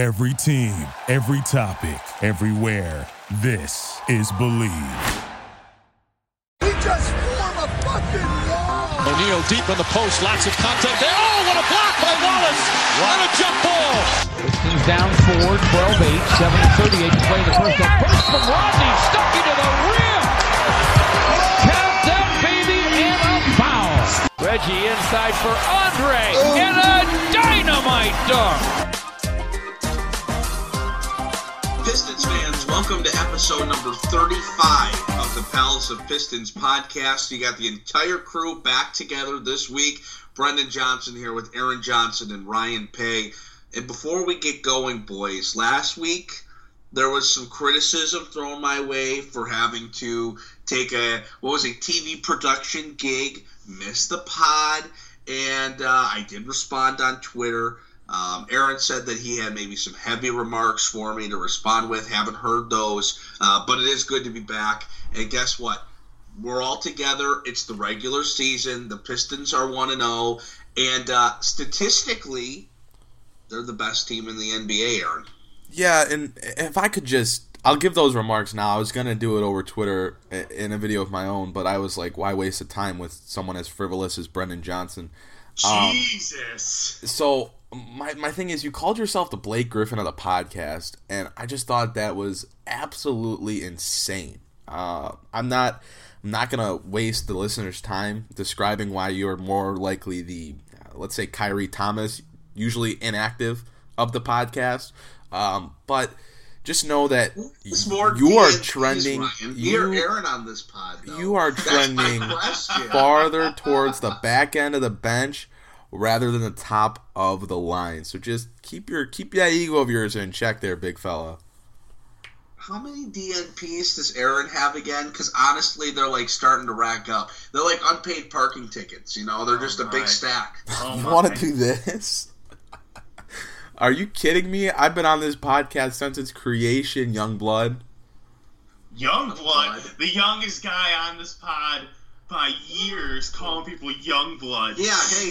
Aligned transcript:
Every 0.00 0.32
team, 0.32 0.72
every 1.08 1.42
topic, 1.44 2.00
everywhere. 2.22 3.06
This 3.44 4.00
is 4.08 4.32
Believe. 4.40 5.04
He 6.64 6.72
just 6.80 7.12
formed 7.20 7.60
a 7.60 7.68
fucking 7.84 8.32
wall. 8.48 8.96
O'Neal 8.96 9.44
deep 9.52 9.68
in 9.68 9.76
the 9.76 9.84
post, 9.92 10.24
lots 10.24 10.48
of 10.48 10.56
contact 10.56 11.04
there. 11.04 11.12
Oh, 11.12 11.44
what 11.44 11.60
a 11.60 11.66
block 11.68 11.94
by 12.00 12.16
Wallace! 12.16 12.64
What 12.96 13.18
a 13.20 13.28
jump 13.36 13.56
ball! 13.60 14.00
Pistons 14.40 14.84
down 14.88 15.12
four, 15.28 15.52
12 15.68 15.68
8, 15.68 16.48
7 16.48 16.48
38 16.80 17.12
to 17.12 17.20
play 17.28 17.42
the 17.44 17.54
first. 17.60 17.76
A 17.76 17.88
burst 18.00 18.24
from 18.24 18.44
Rodney, 18.48 18.92
stuck 19.04 19.30
into 19.36 19.52
the 19.52 19.68
rim! 19.84 20.24
Count 21.68 21.96
that 22.08 22.28
baby 22.40 22.88
and 23.04 23.20
a 23.20 23.36
foul! 23.52 24.00
Reggie 24.48 24.80
inside 24.80 25.36
for 25.44 25.52
Andre, 25.68 26.24
and 26.56 26.76
a 26.88 27.04
dynamite 27.36 28.16
dunk! 28.32 28.99
Welcome 32.90 33.06
to 33.06 33.18
episode 33.20 33.68
number 33.68 33.92
35 33.92 35.20
of 35.20 35.32
the 35.36 35.46
Palace 35.52 35.90
of 35.90 36.04
Pistons 36.08 36.50
podcast. 36.50 37.30
You 37.30 37.38
got 37.38 37.56
the 37.56 37.68
entire 37.68 38.16
crew 38.18 38.60
back 38.62 38.92
together 38.94 39.38
this 39.38 39.70
week. 39.70 40.00
Brendan 40.34 40.70
Johnson 40.70 41.14
here 41.14 41.32
with 41.32 41.54
Aaron 41.54 41.82
Johnson 41.82 42.32
and 42.32 42.48
Ryan 42.48 42.88
Paye. 42.88 43.30
And 43.76 43.86
before 43.86 44.26
we 44.26 44.40
get 44.40 44.62
going, 44.62 45.02
boys, 45.02 45.54
last 45.54 45.98
week 45.98 46.32
there 46.92 47.08
was 47.08 47.32
some 47.32 47.46
criticism 47.46 48.24
thrown 48.24 48.60
my 48.60 48.80
way 48.80 49.20
for 49.20 49.46
having 49.46 49.92
to 49.92 50.36
take 50.66 50.92
a 50.92 51.22
what 51.42 51.52
was 51.52 51.64
a 51.64 51.68
TV 51.68 52.20
production 52.20 52.96
gig, 52.98 53.44
miss 53.68 54.08
the 54.08 54.18
pod, 54.18 54.82
and 55.28 55.80
uh, 55.80 55.86
I 56.12 56.26
did 56.28 56.48
respond 56.48 57.00
on 57.00 57.20
Twitter. 57.20 57.76
Um, 58.10 58.46
Aaron 58.50 58.80
said 58.80 59.06
that 59.06 59.18
he 59.18 59.38
had 59.38 59.54
maybe 59.54 59.76
some 59.76 59.94
heavy 59.94 60.30
remarks 60.30 60.86
for 60.88 61.14
me 61.14 61.28
to 61.28 61.36
respond 61.36 61.88
with. 61.88 62.10
Haven't 62.10 62.34
heard 62.34 62.68
those, 62.68 63.20
uh, 63.40 63.64
but 63.66 63.78
it 63.78 63.84
is 63.84 64.02
good 64.02 64.24
to 64.24 64.30
be 64.30 64.40
back. 64.40 64.84
And 65.14 65.30
guess 65.30 65.58
what? 65.58 65.82
We're 66.42 66.60
all 66.60 66.78
together. 66.78 67.40
It's 67.44 67.66
the 67.66 67.74
regular 67.74 68.24
season. 68.24 68.88
The 68.88 68.96
Pistons 68.96 69.54
are 69.54 69.70
one 69.70 69.90
and 69.90 70.00
zero, 70.00 70.38
and 70.76 71.08
uh, 71.08 71.38
statistically, 71.40 72.68
they're 73.48 73.62
the 73.62 73.72
best 73.72 74.08
team 74.08 74.28
in 74.28 74.38
the 74.38 74.50
NBA. 74.50 75.02
Aaron. 75.02 75.26
Yeah, 75.70 76.04
and 76.10 76.32
if 76.42 76.76
I 76.76 76.88
could 76.88 77.04
just, 77.04 77.44
I'll 77.64 77.76
give 77.76 77.94
those 77.94 78.16
remarks 78.16 78.52
now. 78.54 78.74
I 78.74 78.78
was 78.78 78.90
gonna 78.90 79.14
do 79.14 79.38
it 79.38 79.42
over 79.42 79.62
Twitter 79.62 80.16
in 80.50 80.72
a 80.72 80.78
video 80.78 81.00
of 81.00 81.12
my 81.12 81.26
own, 81.26 81.52
but 81.52 81.66
I 81.66 81.78
was 81.78 81.96
like, 81.96 82.16
why 82.16 82.34
waste 82.34 82.58
the 82.58 82.64
time 82.64 82.98
with 82.98 83.12
someone 83.12 83.56
as 83.56 83.68
frivolous 83.68 84.18
as 84.18 84.26
Brendan 84.26 84.62
Johnson? 84.62 85.10
Um, 85.64 85.92
Jesus. 85.92 87.00
So 87.04 87.52
my 87.72 88.14
my 88.14 88.30
thing 88.30 88.50
is, 88.50 88.64
you 88.64 88.70
called 88.70 88.98
yourself 88.98 89.30
the 89.30 89.36
Blake 89.36 89.70
Griffin 89.70 89.98
of 89.98 90.04
the 90.04 90.12
podcast, 90.12 90.96
and 91.08 91.28
I 91.36 91.46
just 91.46 91.66
thought 91.66 91.94
that 91.94 92.16
was 92.16 92.46
absolutely 92.66 93.62
insane. 93.62 94.40
Uh, 94.66 95.12
I'm 95.32 95.48
not. 95.48 95.82
I'm 96.22 96.30
not 96.30 96.50
gonna 96.50 96.76
waste 96.76 97.26
the 97.28 97.34
listeners' 97.34 97.80
time 97.80 98.26
describing 98.34 98.90
why 98.90 99.08
you're 99.08 99.36
more 99.36 99.76
likely 99.76 100.20
the, 100.20 100.54
uh, 100.74 100.98
let's 100.98 101.14
say, 101.14 101.26
Khyri 101.26 101.70
Thomas, 101.70 102.22
usually 102.54 103.02
inactive 103.02 103.64
of 103.96 104.12
the 104.12 104.20
podcast. 104.20 104.92
Um, 105.32 105.74
but 105.86 106.10
just 106.64 106.86
know 106.86 107.08
that 107.08 107.32
you 107.64 108.36
are 108.36 108.50
trending. 108.50 109.22
You, 109.40 109.52
You're 109.54 109.94
Aaron 109.94 110.26
on 110.26 110.44
this 110.44 110.62
pod. 110.62 110.98
Though. 111.04 111.18
You 111.18 111.34
are 111.36 111.52
trending 111.52 112.20
farther 112.90 113.52
towards 113.52 114.00
the 114.00 114.18
back 114.22 114.56
end 114.56 114.74
of 114.74 114.82
the 114.82 114.90
bench 114.90 115.48
rather 115.90 116.30
than 116.30 116.42
the 116.42 116.50
top 116.50 117.08
of 117.14 117.48
the 117.48 117.58
line. 117.58 118.04
So 118.04 118.18
just 118.18 118.48
keep 118.62 118.88
your 118.90 119.06
keep 119.06 119.34
that 119.34 119.52
ego 119.52 119.76
of 119.76 119.90
yours 119.90 120.16
in 120.16 120.32
check, 120.32 120.60
there, 120.60 120.76
big 120.76 120.98
fella. 120.98 121.38
How 122.56 122.78
many 122.78 123.06
DNPs 123.06 123.96
does 123.96 124.14
Aaron 124.16 124.46
have 124.50 124.76
again? 124.76 125.08
Because 125.08 125.32
honestly, 125.36 125.92
they're 125.92 126.06
like 126.06 126.28
starting 126.28 126.66
to 126.66 126.74
rack 126.74 127.08
up. 127.08 127.30
They're 127.52 127.64
like 127.64 127.80
unpaid 127.84 128.30
parking 128.30 128.68
tickets. 128.68 129.16
You 129.16 129.24
know, 129.24 129.44
they're 129.44 129.56
oh 129.56 129.60
just 129.60 129.80
my. 129.80 129.86
a 129.86 129.90
big 129.90 130.02
oh, 130.02 130.06
stack. 130.06 130.56
Oh 130.82 130.98
you 130.98 131.06
want 131.06 131.34
to 131.34 131.40
do 131.40 131.52
this? 131.52 132.32
Are 133.78 133.90
you 133.90 134.06
kidding 134.06 134.50
me? 134.50 134.70
I've 134.70 134.94
been 134.94 135.06
on 135.06 135.20
this 135.20 135.36
podcast 135.36 135.94
since 135.94 136.18
its 136.18 136.32
creation, 136.32 137.14
Young 137.14 137.38
Blood. 137.38 137.82
Young 138.94 139.30
Blood, 139.30 139.80
the 139.98 140.08
youngest 140.08 140.62
guy 140.62 141.08
on 141.08 141.16
this 141.16 141.34
pod 141.34 141.88
by 142.28 142.52
years, 142.66 143.30
calling 143.30 143.64
people 143.64 143.90
Young 143.90 144.36
Blood. 144.36 144.74
Yeah, 144.78 144.98
hey, 145.10 145.30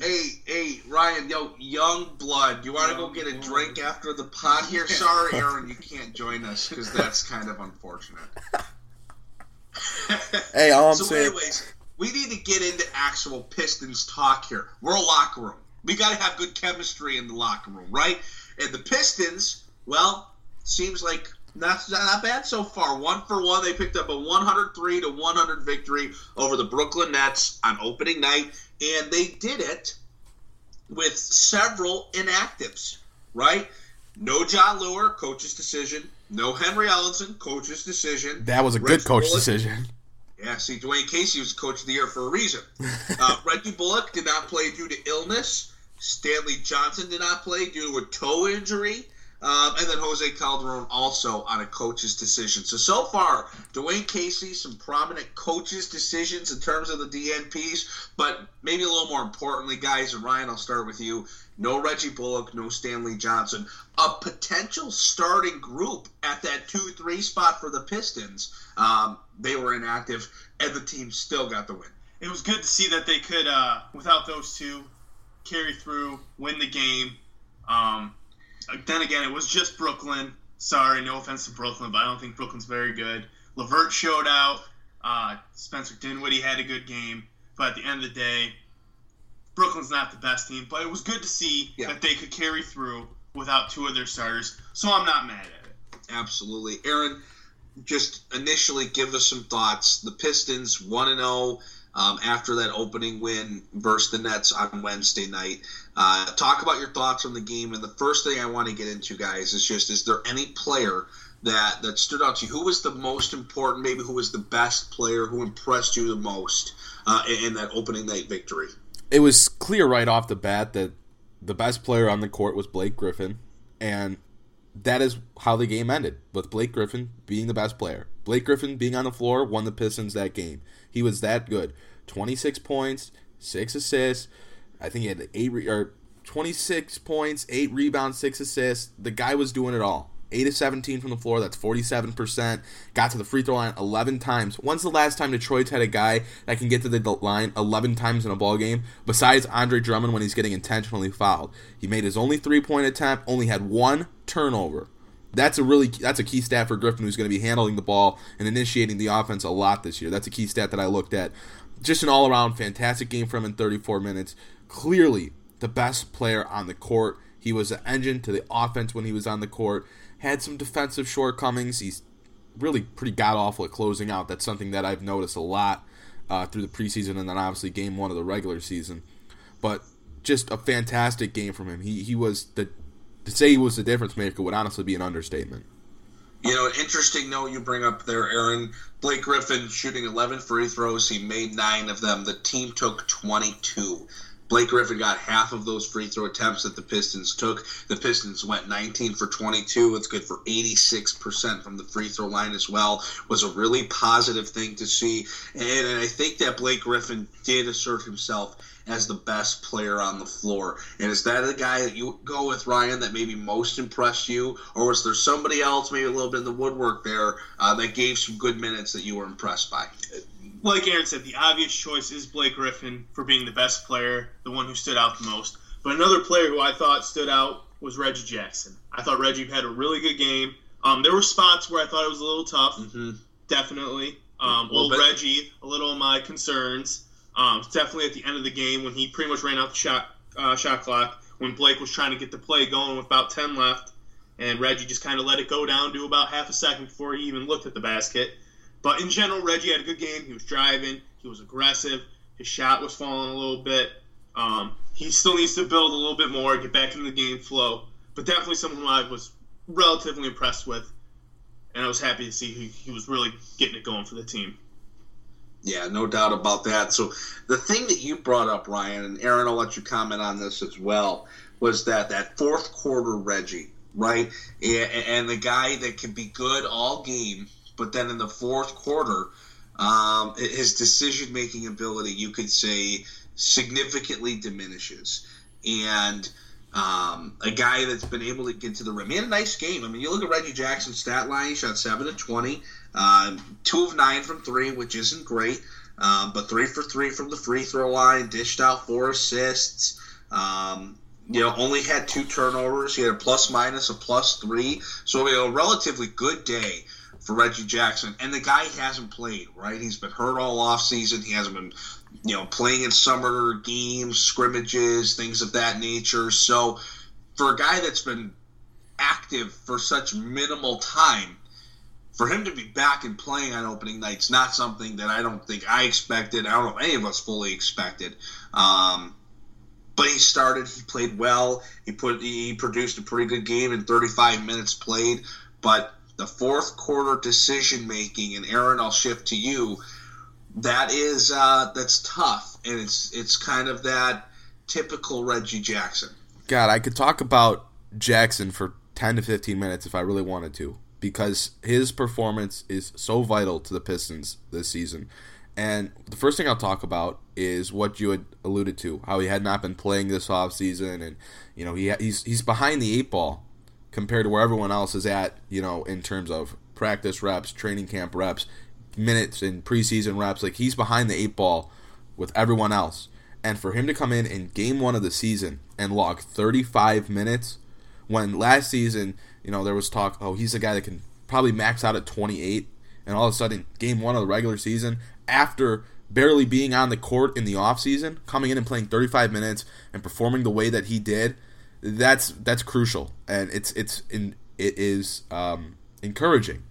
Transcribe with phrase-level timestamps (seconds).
[0.00, 2.64] hey, hey, Ryan, yo, Young Blood.
[2.64, 4.86] You want to go get a drink after the pot here?
[4.86, 8.20] Sorry, Aaron, you can't join us because that's kind of unfortunate.
[10.54, 11.26] hey, all I'm so saying.
[11.26, 14.68] anyways, we need to get into actual Pistons talk here.
[14.80, 15.56] We're a locker room.
[15.84, 18.18] We got to have good chemistry in the locker room, right?
[18.60, 20.32] And the Pistons, well,
[20.64, 22.98] seems like not not bad so far.
[22.98, 27.58] One for one, they picked up a 103 to 100 victory over the Brooklyn Nets
[27.64, 29.94] on opening night, and they did it
[30.88, 32.98] with several inactives,
[33.34, 33.68] right?
[34.16, 36.08] No Jon Leuer, coach's decision.
[36.30, 38.44] No Henry Ellenson, coach's decision.
[38.44, 39.86] That was a Reggie good coach Bullock, decision.
[40.42, 42.60] Yeah, see, Dwane Casey was coach of the year for a reason.
[43.18, 45.72] Uh, Reggie Bullock did not play due to illness.
[45.98, 49.06] Stanley Johnson did not play due to a toe injury.
[49.42, 52.64] Um, and then Jose Calderon also on a coach's decision.
[52.64, 58.40] So, so far, Dwane Casey, some prominent coaches' decisions in terms of the DNPs, but
[58.62, 61.26] maybe a little more importantly, guys, and Ryan, I'll start with you.
[61.58, 63.66] No Reggie Bullock, no Stanley Johnson.
[63.98, 68.54] A potential starting group at that 2 3 spot for the Pistons.
[68.76, 70.28] Um, they were inactive,
[70.60, 71.88] and the team still got the win.
[72.20, 74.84] It was good to see that they could, uh, without those two,
[75.44, 77.12] carry through, win the game.
[77.68, 78.14] Um,
[78.86, 80.32] then again, it was just Brooklyn.
[80.58, 83.26] Sorry, no offense to Brooklyn, but I don't think Brooklyn's very good.
[83.56, 84.60] LeVert showed out.
[85.02, 87.24] Uh, Spencer Dinwiddie had a good game,
[87.56, 88.52] but at the end of the day,
[89.54, 90.66] Brooklyn's not the best team.
[90.68, 91.88] But it was good to see yeah.
[91.88, 94.58] that they could carry through without two of their starters.
[94.72, 95.98] So I'm not mad at it.
[96.10, 97.22] Absolutely, Aaron.
[97.84, 100.00] Just initially, give us some thoughts.
[100.00, 101.60] The Pistons one and zero.
[101.96, 105.62] Um, after that opening win versus the Nets on Wednesday night.
[105.96, 107.72] Uh, talk about your thoughts on the game.
[107.72, 110.44] And the first thing I want to get into, guys, is just is there any
[110.44, 111.06] player
[111.44, 112.52] that that stood out to you?
[112.52, 113.82] Who was the most important?
[113.82, 115.24] Maybe who was the best player?
[115.24, 116.74] Who impressed you the most
[117.06, 118.68] uh, in, in that opening night victory?
[119.10, 120.92] It was clear right off the bat that
[121.40, 123.38] the best player on the court was Blake Griffin,
[123.80, 124.18] and
[124.82, 128.08] that is how the game ended with Blake Griffin being the best player.
[128.24, 130.60] Blake Griffin being on the floor won the Pistons that game.
[130.90, 131.72] He was that good.
[132.06, 134.28] 26 points, 6 assists.
[134.80, 135.92] I think he had 8 re- or
[136.24, 138.92] 26 points, 8 rebounds, 6 assists.
[138.98, 140.10] The guy was doing it all.
[140.32, 141.40] 8 of 17 from the floor.
[141.40, 142.60] That's 47%.
[142.94, 144.56] Got to the free throw line 11 times.
[144.56, 147.94] When's the last time Detroit's had a guy that can get to the line 11
[147.94, 151.52] times in a ball game besides Andre Drummond when he's getting intentionally fouled?
[151.78, 154.88] He made his only three point attempt, only had one turnover.
[155.36, 157.82] That's a really that's a key stat for Griffin, who's going to be handling the
[157.82, 160.10] ball and initiating the offense a lot this year.
[160.10, 161.30] That's a key stat that I looked at.
[161.82, 164.34] Just an all around fantastic game from him in 34 minutes.
[164.66, 167.18] Clearly the best player on the court.
[167.38, 169.86] He was the engine to the offense when he was on the court.
[170.18, 171.80] Had some defensive shortcomings.
[171.80, 172.02] He's
[172.58, 174.28] really pretty god awful at closing out.
[174.28, 175.86] That's something that I've noticed a lot
[176.30, 179.02] uh, through the preseason and then obviously game one of the regular season.
[179.60, 179.82] But
[180.22, 181.82] just a fantastic game from him.
[181.82, 182.70] He he was the
[183.26, 185.66] to say he was the difference maker would honestly be an understatement.
[186.44, 188.70] You know, interesting note you bring up there, Aaron.
[189.00, 191.08] Blake Griffin shooting 11 free throws.
[191.08, 192.24] He made nine of them.
[192.24, 194.06] The team took 22.
[194.48, 197.66] Blake Griffin got half of those free throw attempts that the Pistons took.
[197.88, 199.96] The Pistons went 19 for 22.
[199.96, 203.04] It's good for 86% from the free throw line as well.
[203.28, 205.26] Was a really positive thing to see.
[205.54, 208.56] And, and I think that Blake Griffin did assert himself
[208.86, 210.78] as the best player on the floor.
[211.00, 214.56] And is that the guy that you go with, Ryan, that maybe most impressed you?
[214.76, 217.94] Or was there somebody else, maybe a little bit in the woodwork there, uh, that
[217.94, 219.86] gave some good minutes that you were impressed by?
[220.62, 224.50] Like Aaron said, the obvious choice is Blake Griffin for being the best player, the
[224.50, 225.56] one who stood out the most.
[225.82, 228.74] But another player who I thought stood out was Reggie Jackson.
[228.92, 230.54] I thought Reggie had a really good game.
[230.82, 233.10] Um, there were spots where I thought it was a little tough, Mm-hmm.
[233.48, 234.16] definitely.
[234.40, 234.92] Um, A little old.
[234.98, 237.04] Reggie, a little of my concerns.
[237.36, 239.74] Um, definitely at the end of the game when he pretty much ran out the
[239.74, 240.06] shot
[240.36, 243.56] uh, shot clock when Blake was trying to get the play going with about ten
[243.56, 243.92] left,
[244.38, 247.14] and Reggie just kind of let it go down to about half a second before
[247.14, 248.30] he even looked at the basket.
[248.86, 250.22] But in general, Reggie had a good game.
[250.24, 251.00] He was driving.
[251.20, 252.02] He was aggressive.
[252.38, 253.90] His shot was falling a little bit.
[254.36, 257.40] Um, he still needs to build a little bit more, get back into the game
[257.40, 257.82] flow.
[258.14, 259.32] But definitely someone who I was
[259.66, 260.88] relatively impressed with,
[261.74, 264.22] and I was happy to see he, he was really getting it going for the
[264.22, 264.56] team.
[265.64, 266.92] Yeah, no doubt about that.
[266.92, 267.10] So
[267.48, 270.62] the thing that you brought up, Ryan, and Aaron, I'll let you comment on this
[270.62, 271.26] as well,
[271.58, 273.66] was that that fourth quarter Reggie,
[273.96, 274.30] right?
[274.62, 278.74] And, and the guy that can be good all game, but then in the fourth
[278.74, 279.28] quarter,
[279.78, 285.26] um, his decision making ability, you could say, significantly diminishes.
[285.66, 286.28] And
[286.72, 289.10] um, a guy that's been able to get to the rim.
[289.10, 289.84] He had a nice game.
[289.84, 292.62] I mean, you look at Reggie Jackson's stat line, he shot 7 of 20,
[292.94, 295.60] um, 2 of 9 from 3, which isn't great,
[295.98, 300.00] um, but 3 for 3 from the free throw line, dished out 4 assists.
[300.30, 302.94] Um, you know, only had two turnovers.
[302.94, 304.80] He had a plus minus, a plus three.
[305.04, 306.84] So, you know, a relatively good day
[307.26, 308.14] for Reggie Jackson.
[308.20, 309.80] And the guy hasn't played, right?
[309.80, 311.22] He's been hurt all off season.
[311.22, 311.72] He hasn't been,
[312.24, 316.30] you know, playing in summer games, scrimmages, things of that nature.
[316.30, 316.78] So,
[317.34, 318.32] for a guy that's been
[318.98, 321.36] active for such minimal time,
[322.12, 325.44] for him to be back and playing on opening night's not something that I don't
[325.44, 326.46] think I expected.
[326.46, 328.16] I don't know if any of us fully expected.
[328.54, 329.14] Um,
[329.96, 330.68] but he started.
[330.68, 331.62] He played well.
[331.84, 335.22] He put he produced a pretty good game in 35 minutes played.
[335.60, 339.78] But the fourth quarter decision making, and Aaron, I'll shift to you.
[340.56, 344.28] That is uh, that's tough, and it's it's kind of that
[344.66, 346.10] typical Reggie Jackson.
[346.46, 347.66] God, I could talk about
[347.98, 352.92] Jackson for 10 to 15 minutes if I really wanted to because his performance is
[352.96, 355.08] so vital to the Pistons this season.
[355.56, 359.26] And the first thing I'll talk about is what you had alluded to, how he
[359.26, 361.16] had not been playing this offseason and
[361.54, 363.45] you know, he he's he's behind the eight ball
[363.96, 367.88] compared to where everyone else is at, you know, in terms of practice reps, training
[367.88, 368.44] camp reps,
[368.94, 370.42] minutes and preseason reps.
[370.42, 371.70] Like he's behind the eight ball
[372.14, 373.08] with everyone else.
[373.42, 377.08] And for him to come in in game one of the season and log 35
[377.08, 377.56] minutes,
[378.06, 381.52] when last season, you know, there was talk, oh, he's a guy that can probably
[381.52, 382.68] max out at 28,
[383.06, 386.90] and all of a sudden, game one of the regular season, after barely being on
[386.90, 390.68] the court in the offseason, coming in and playing 35 minutes and performing the way
[390.68, 391.34] that he did,
[391.82, 396.62] that's that's crucial, and it's it's in, it is um, encouraging.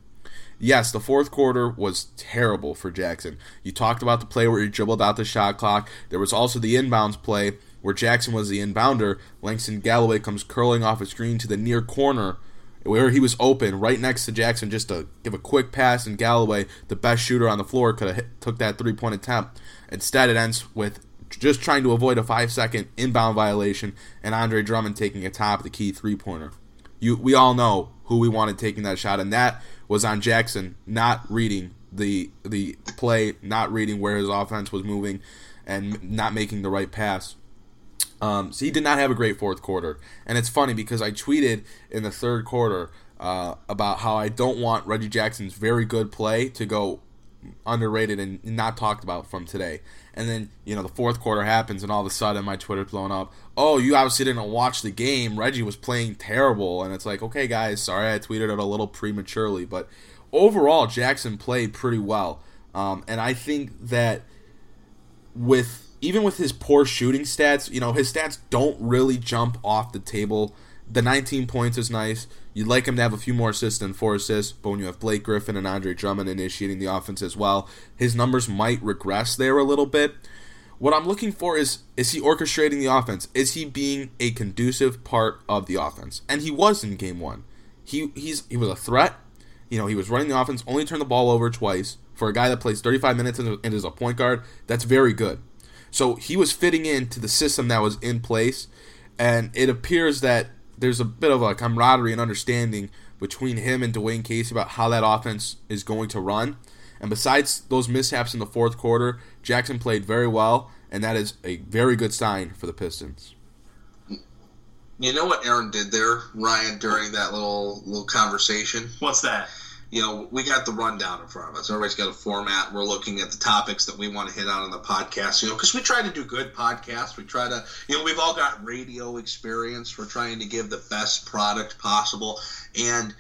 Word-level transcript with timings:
Yes, 0.58 0.92
the 0.92 1.02
fourth 1.02 1.32
quarter 1.32 1.70
was 1.70 2.06
terrible 2.16 2.76
for 2.76 2.90
Jackson. 2.90 3.38
You 3.62 3.72
talked 3.74 4.02
about 4.02 4.22
the 4.22 4.26
play 4.26 4.48
where 4.48 4.62
he 4.62 4.70
dribbled 4.70 5.02
out 5.02 5.18
the 5.18 5.26
shot 5.26 5.58
clock. 5.58 5.90
There 6.10 6.20
was 6.20 6.32
also 6.32 6.60
the 6.60 6.76
inbounds 6.76 7.22
play 7.22 7.58
where 7.82 7.94
Jackson 7.94 8.34
was 8.34 8.50
the 8.50 8.60
inbounder. 8.60 9.20
Langston 9.42 9.82
Galloway 9.82 10.20
comes 10.20 10.44
curling 10.44 10.84
off 10.84 11.02
a 11.02 11.06
screen 11.06 11.38
to 11.40 11.48
the 11.48 11.58
near 11.58 11.82
corner 11.82 12.38
where 12.84 13.10
he 13.10 13.20
was 13.20 13.36
open 13.40 13.80
right 13.80 14.00
next 14.00 14.26
to 14.26 14.32
Jackson 14.32 14.70
just 14.70 14.88
to 14.90 15.08
give 15.24 15.34
a 15.34 15.40
quick 15.40 15.72
pass 15.72 16.06
and 16.06 16.18
Galloway, 16.18 16.68
the 16.88 16.96
best 16.96 17.24
shooter 17.24 17.50
on 17.50 17.58
the 17.58 17.64
floor, 17.64 17.94
could 17.94 18.16
have 18.16 18.26
took 18.40 18.60
that 18.60 18.78
three-point 18.78 19.16
attempt. 19.16 19.60
Instead, 19.92 20.30
it 20.30 20.38
ends 20.38 20.74
with 20.76 21.00
just 21.38 21.62
trying 21.62 21.84
to 21.84 21.92
avoid 21.92 22.18
a 22.18 22.24
five-second 22.24 22.88
inbound 22.98 23.36
violation 23.36 23.94
and 24.24 24.36
Andre 24.36 24.62
Drummond 24.62 24.96
taking 24.96 25.26
a 25.26 25.30
top 25.30 25.64
the 25.64 25.70
key 25.70 25.92
three-pointer. 25.92 26.52
You, 27.00 27.16
we 27.16 27.34
all 27.34 27.54
know 27.54 27.92
who 28.06 28.20
we 28.20 28.30
wanted 28.30 28.58
taking 28.58 28.84
that 28.84 28.98
shot, 28.98 29.20
and 29.20 29.32
that 29.34 29.62
was 29.88 30.06
on 30.06 30.22
Jackson 30.22 30.76
not 30.86 31.22
reading 31.30 31.76
the 31.92 32.32
the 32.44 32.78
play, 32.98 33.34
not 33.42 33.72
reading 33.72 34.00
where 34.00 34.18
his 34.18 34.28
offense 34.28 34.72
was 34.72 34.84
moving, 34.84 35.22
and 35.66 36.02
not 36.04 36.34
making 36.34 36.62
the 36.62 36.70
right 36.70 36.92
pass. 36.92 37.36
Um, 38.22 38.52
so 38.52 38.66
he 38.66 38.72
did 38.72 38.84
not 38.84 38.98
have 38.98 39.12
a 39.12 39.16
great 39.16 39.38
fourth 39.38 39.62
quarter, 39.62 40.00
and 40.26 40.38
it's 40.38 40.50
funny 40.50 40.74
because 40.74 41.02
I 41.02 41.12
tweeted 41.12 41.64
in 41.90 42.04
the 42.04 42.12
third 42.12 42.46
quarter 42.46 42.92
uh, 43.20 43.56
about 43.68 44.00
how 44.00 44.16
I 44.16 44.30
don't 44.30 44.60
want 44.60 44.86
Reggie 44.88 45.10
Jackson's 45.10 45.54
very 45.54 45.86
good 45.86 46.12
play 46.12 46.50
to 46.50 46.66
go 46.66 47.02
underrated 47.66 48.20
and 48.20 48.44
not 48.44 48.78
talked 48.78 49.04
about 49.04 49.30
from 49.30 49.46
today. 49.46 49.82
And 50.16 50.30
then, 50.30 50.50
you 50.64 50.76
know, 50.76 50.82
the 50.82 50.90
fourth 50.90 51.20
quarter 51.20 51.44
happens 51.44 51.84
and 51.84 51.92
all 51.92 52.00
of 52.00 52.08
a 52.08 52.10
sudden 52.10 52.46
my 52.46 52.56
Twitter's 52.56 52.90
blown 52.90 53.12
up. 53.12 53.34
Oh, 53.58 53.78
you 53.78 53.96
obviously 53.96 54.26
didn't 54.26 54.50
watch 54.50 54.82
the 54.82 54.92
game. 54.92 55.38
Reggie 55.38 55.62
was 55.62 55.76
playing 55.76 56.16
terrible. 56.16 56.84
And 56.84 56.94
it's 56.94 57.06
like, 57.06 57.22
okay, 57.22 57.48
guys, 57.48 57.84
sorry 57.84 58.14
I 58.14 58.20
tweeted 58.20 58.52
it 58.52 58.58
a 58.58 58.64
little 58.64 58.88
prematurely. 58.88 59.66
But 59.66 59.90
overall, 60.32 60.88
Jackson 60.88 61.38
played 61.38 61.74
pretty 61.74 61.98
well. 61.98 62.42
Um, 62.74 63.04
and 63.08 63.20
I 63.20 63.34
think 63.34 63.72
that 63.88 64.22
with 65.36 65.86
even 66.02 66.24
with 66.24 66.38
his 66.38 66.52
poor 66.52 66.86
shooting 66.86 67.22
stats, 67.22 67.70
you 67.70 67.80
know, 67.80 67.94
his 67.94 68.12
stats 68.12 68.38
don't 68.50 68.78
really 68.80 69.18
jump 69.18 69.58
off 69.64 69.92
the 69.92 70.00
table. 70.00 70.56
The 70.90 71.02
19 71.02 71.48
points 71.48 71.78
is 71.78 71.90
nice. 71.90 72.28
You'd 72.56 72.68
like 72.68 72.88
him 72.88 72.96
to 72.96 73.02
have 73.02 73.12
a 73.12 73.18
few 73.18 73.34
more 73.34 73.50
assists 73.50 73.80
than 73.80 73.92
four 73.92 74.16
assists, 74.16 74.54
but 74.54 74.70
when 74.70 74.80
you 74.80 74.86
have 74.86 74.98
Blake 74.98 75.24
Griffin 75.24 75.58
and 75.58 75.68
Andre 75.68 75.94
Drummond 75.94 76.30
initiating 76.30 76.80
the 76.80 76.86
offense 76.86 77.22
as 77.22 77.36
well, 77.36 77.68
his 77.98 78.16
numbers 78.16 78.48
might 78.48 78.82
regress 78.82 79.36
there 79.36 79.58
a 79.58 79.64
little 79.64 79.86
bit. 79.86 80.16
What 80.80 80.94
I'm 80.94 81.06
looking 81.06 81.34
for 81.34 81.58
is 81.58 81.80
is 81.98 82.14
he 82.14 82.22
orchestrating 82.22 82.80
the 82.80 82.86
offense? 82.86 83.28
Is 83.34 83.56
he 83.56 83.66
being 83.66 84.12
a 84.22 84.32
conducive 84.32 85.04
part 85.04 85.42
of 85.50 85.66
the 85.66 85.76
offense? 85.76 86.22
And 86.30 86.42
he 86.42 86.50
was 86.50 86.82
in 86.82 86.96
game 86.96 87.20
one. 87.20 87.44
He 87.84 88.14
he's 88.16 88.46
he 88.50 88.56
was 88.56 88.70
a 88.70 88.76
threat. 88.76 89.16
You 89.70 89.78
know, 89.78 89.88
he 89.88 89.96
was 89.96 90.10
running 90.10 90.30
the 90.30 90.40
offense, 90.40 90.64
only 90.66 90.86
turned 90.86 91.02
the 91.02 91.06
ball 91.06 91.30
over 91.30 91.50
twice. 91.50 91.98
For 92.14 92.30
a 92.30 92.34
guy 92.34 92.48
that 92.48 92.62
plays 92.62 92.80
35 92.80 93.18
minutes 93.18 93.40
and 93.40 93.60
is 93.66 93.84
a 93.84 93.92
point 93.92 94.16
guard, 94.16 94.44
that's 94.68 94.86
very 94.86 95.12
good. 95.12 95.42
So 95.92 96.16
he 96.16 96.38
was 96.38 96.54
fitting 96.54 96.86
into 96.86 97.20
the 97.20 97.28
system 97.28 97.68
that 97.68 97.82
was 97.82 97.98
in 98.00 98.22
place, 98.22 98.70
and 99.20 99.52
it 99.54 99.68
appears 99.68 100.22
that 100.22 100.48
there's 100.78 101.00
a 101.00 101.06
bit 101.06 101.32
of 101.32 101.42
a 101.42 101.56
camaraderie 101.56 102.12
and 102.12 102.22
understanding 102.22 102.90
between 103.20 103.58
him 103.58 103.82
and 103.82 103.94
Dwane 103.94 104.24
Casey 104.24 104.54
about 104.54 104.70
how 104.70 104.90
that 104.90 105.04
offense 105.06 105.58
is 105.70 105.84
going 105.84 106.10
to 106.10 106.20
run. 106.20 106.58
And 107.00 107.10
besides 107.10 107.62
those 107.70 107.88
mishaps 107.88 108.34
in 108.34 108.40
the 108.40 108.46
fourth 108.46 108.78
quarter, 108.78 109.20
Jackson 109.44 109.80
played 109.80 110.06
very 110.06 110.28
well, 110.28 110.72
and 110.92 111.04
that 111.04 111.16
is 111.16 111.34
a 111.44 111.58
very 111.58 111.96
good 111.96 112.14
sign 112.14 112.52
for 112.52 112.66
the 112.66 112.74
Pistons. 112.74 113.36
You 114.98 115.14
know 115.14 115.26
what 115.26 115.46
Aaron 115.46 115.72
did 115.72 115.92
there, 115.92 116.22
Ryan, 116.34 116.80
during 116.80 117.12
that 117.12 117.34
little 117.34 117.82
little 117.86 118.06
conversation? 118.06 118.90
What's 119.00 119.22
that? 119.22 119.50
You 119.92 120.02
know, 120.02 120.28
we 120.32 120.44
got 120.44 120.66
the 120.66 120.72
rundown 120.72 121.22
in 121.22 121.28
front 121.28 121.50
of 121.50 121.56
us. 121.56 121.70
Everybody's 121.70 121.96
got 121.96 122.10
a 122.10 122.14
format. 122.14 122.74
We're 122.74 122.84
looking 122.84 123.22
at 123.22 123.32
the 123.32 123.38
topics 123.38 123.86
that 123.86 123.98
we 123.98 124.08
want 124.08 124.30
to 124.30 124.36
hit 124.36 124.48
on 124.48 124.66
in 124.66 124.72
the 124.72 124.80
podcast, 124.80 125.42
you 125.42 125.50
know, 125.50 125.56
because 125.56 125.74
we 125.74 125.82
try 125.82 126.02
to 126.02 126.10
do 126.10 126.24
good 126.24 126.54
podcasts. 126.54 127.18
We 127.18 127.24
try 127.24 127.48
to, 127.48 127.64
you 127.88 127.98
know, 127.98 128.04
we've 128.04 128.20
all 128.20 128.36
got 128.36 128.64
radio 128.66 129.18
experience. 129.18 129.98
We're 129.98 130.06
trying 130.06 130.40
to 130.40 130.46
give 130.46 130.70
the 130.70 130.82
best 130.90 131.26
product 131.26 131.78
possible. 131.80 132.40
And 132.78 133.14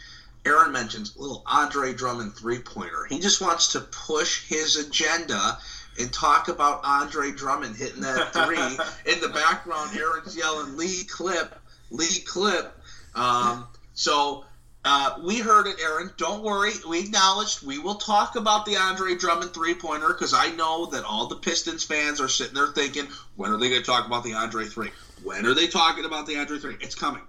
Aaron 0.46 0.72
mentions 0.72 1.16
little 1.18 1.44
Andre 1.46 1.94
Drummond 1.94 2.36
three 2.36 2.60
pointer. 2.60 3.06
He 3.10 3.20
just 3.20 3.42
wants 3.42 3.72
to 3.74 3.82
push 3.82 4.48
his 4.48 4.76
agenda 4.76 5.58
and 6.00 6.12
talk 6.12 6.50
about 6.50 6.82
Andre 6.84 7.32
Drummond 7.32 7.76
hitting 7.76 8.02
that 8.02 8.34
three. 8.34 8.58
in 9.12 9.22
the 9.22 9.30
background, 9.30 9.98
Aaron's 9.98 10.36
yelling, 10.36 10.78
Lee 10.78 11.04
Clip, 11.04 11.58
Lee 11.90 12.20
Clip. 12.26 12.72
Um, 13.16 13.66
so, 13.94 14.44
uh, 14.86 15.16
we 15.24 15.40
heard 15.40 15.66
it, 15.66 15.78
Aaron. 15.82 16.12
Don't 16.16 16.44
worry. 16.44 16.74
We 16.88 17.00
acknowledged 17.00 17.66
we 17.66 17.80
will 17.80 17.96
talk 17.96 18.36
about 18.36 18.68
the 18.68 18.78
Andre 18.78 19.16
Drummond 19.16 19.52
three 19.52 19.74
pointer 19.74 20.10
because 20.10 20.32
I 20.32 20.50
know 20.52 20.86
that 20.88 21.04
all 21.04 21.26
the 21.26 21.36
Pistons 21.36 21.84
fans 21.84 22.22
are 22.22 22.28
sitting 22.28 22.54
there 22.54 22.68
thinking, 22.68 23.08
when 23.36 23.52
are 23.52 23.58
they 23.58 23.70
going 23.70 23.82
to 23.82 23.86
talk 23.86 24.06
about 24.06 24.24
the 24.24 24.34
Andre 24.34 24.66
three? 24.66 24.92
When 25.24 25.44
are 25.48 25.56
they 25.56 25.66
talking 25.66 26.06
about 26.06 26.28
the 26.28 26.38
Andre 26.38 26.60
three? 26.60 26.78
It's 26.82 26.94
coming. 26.94 27.24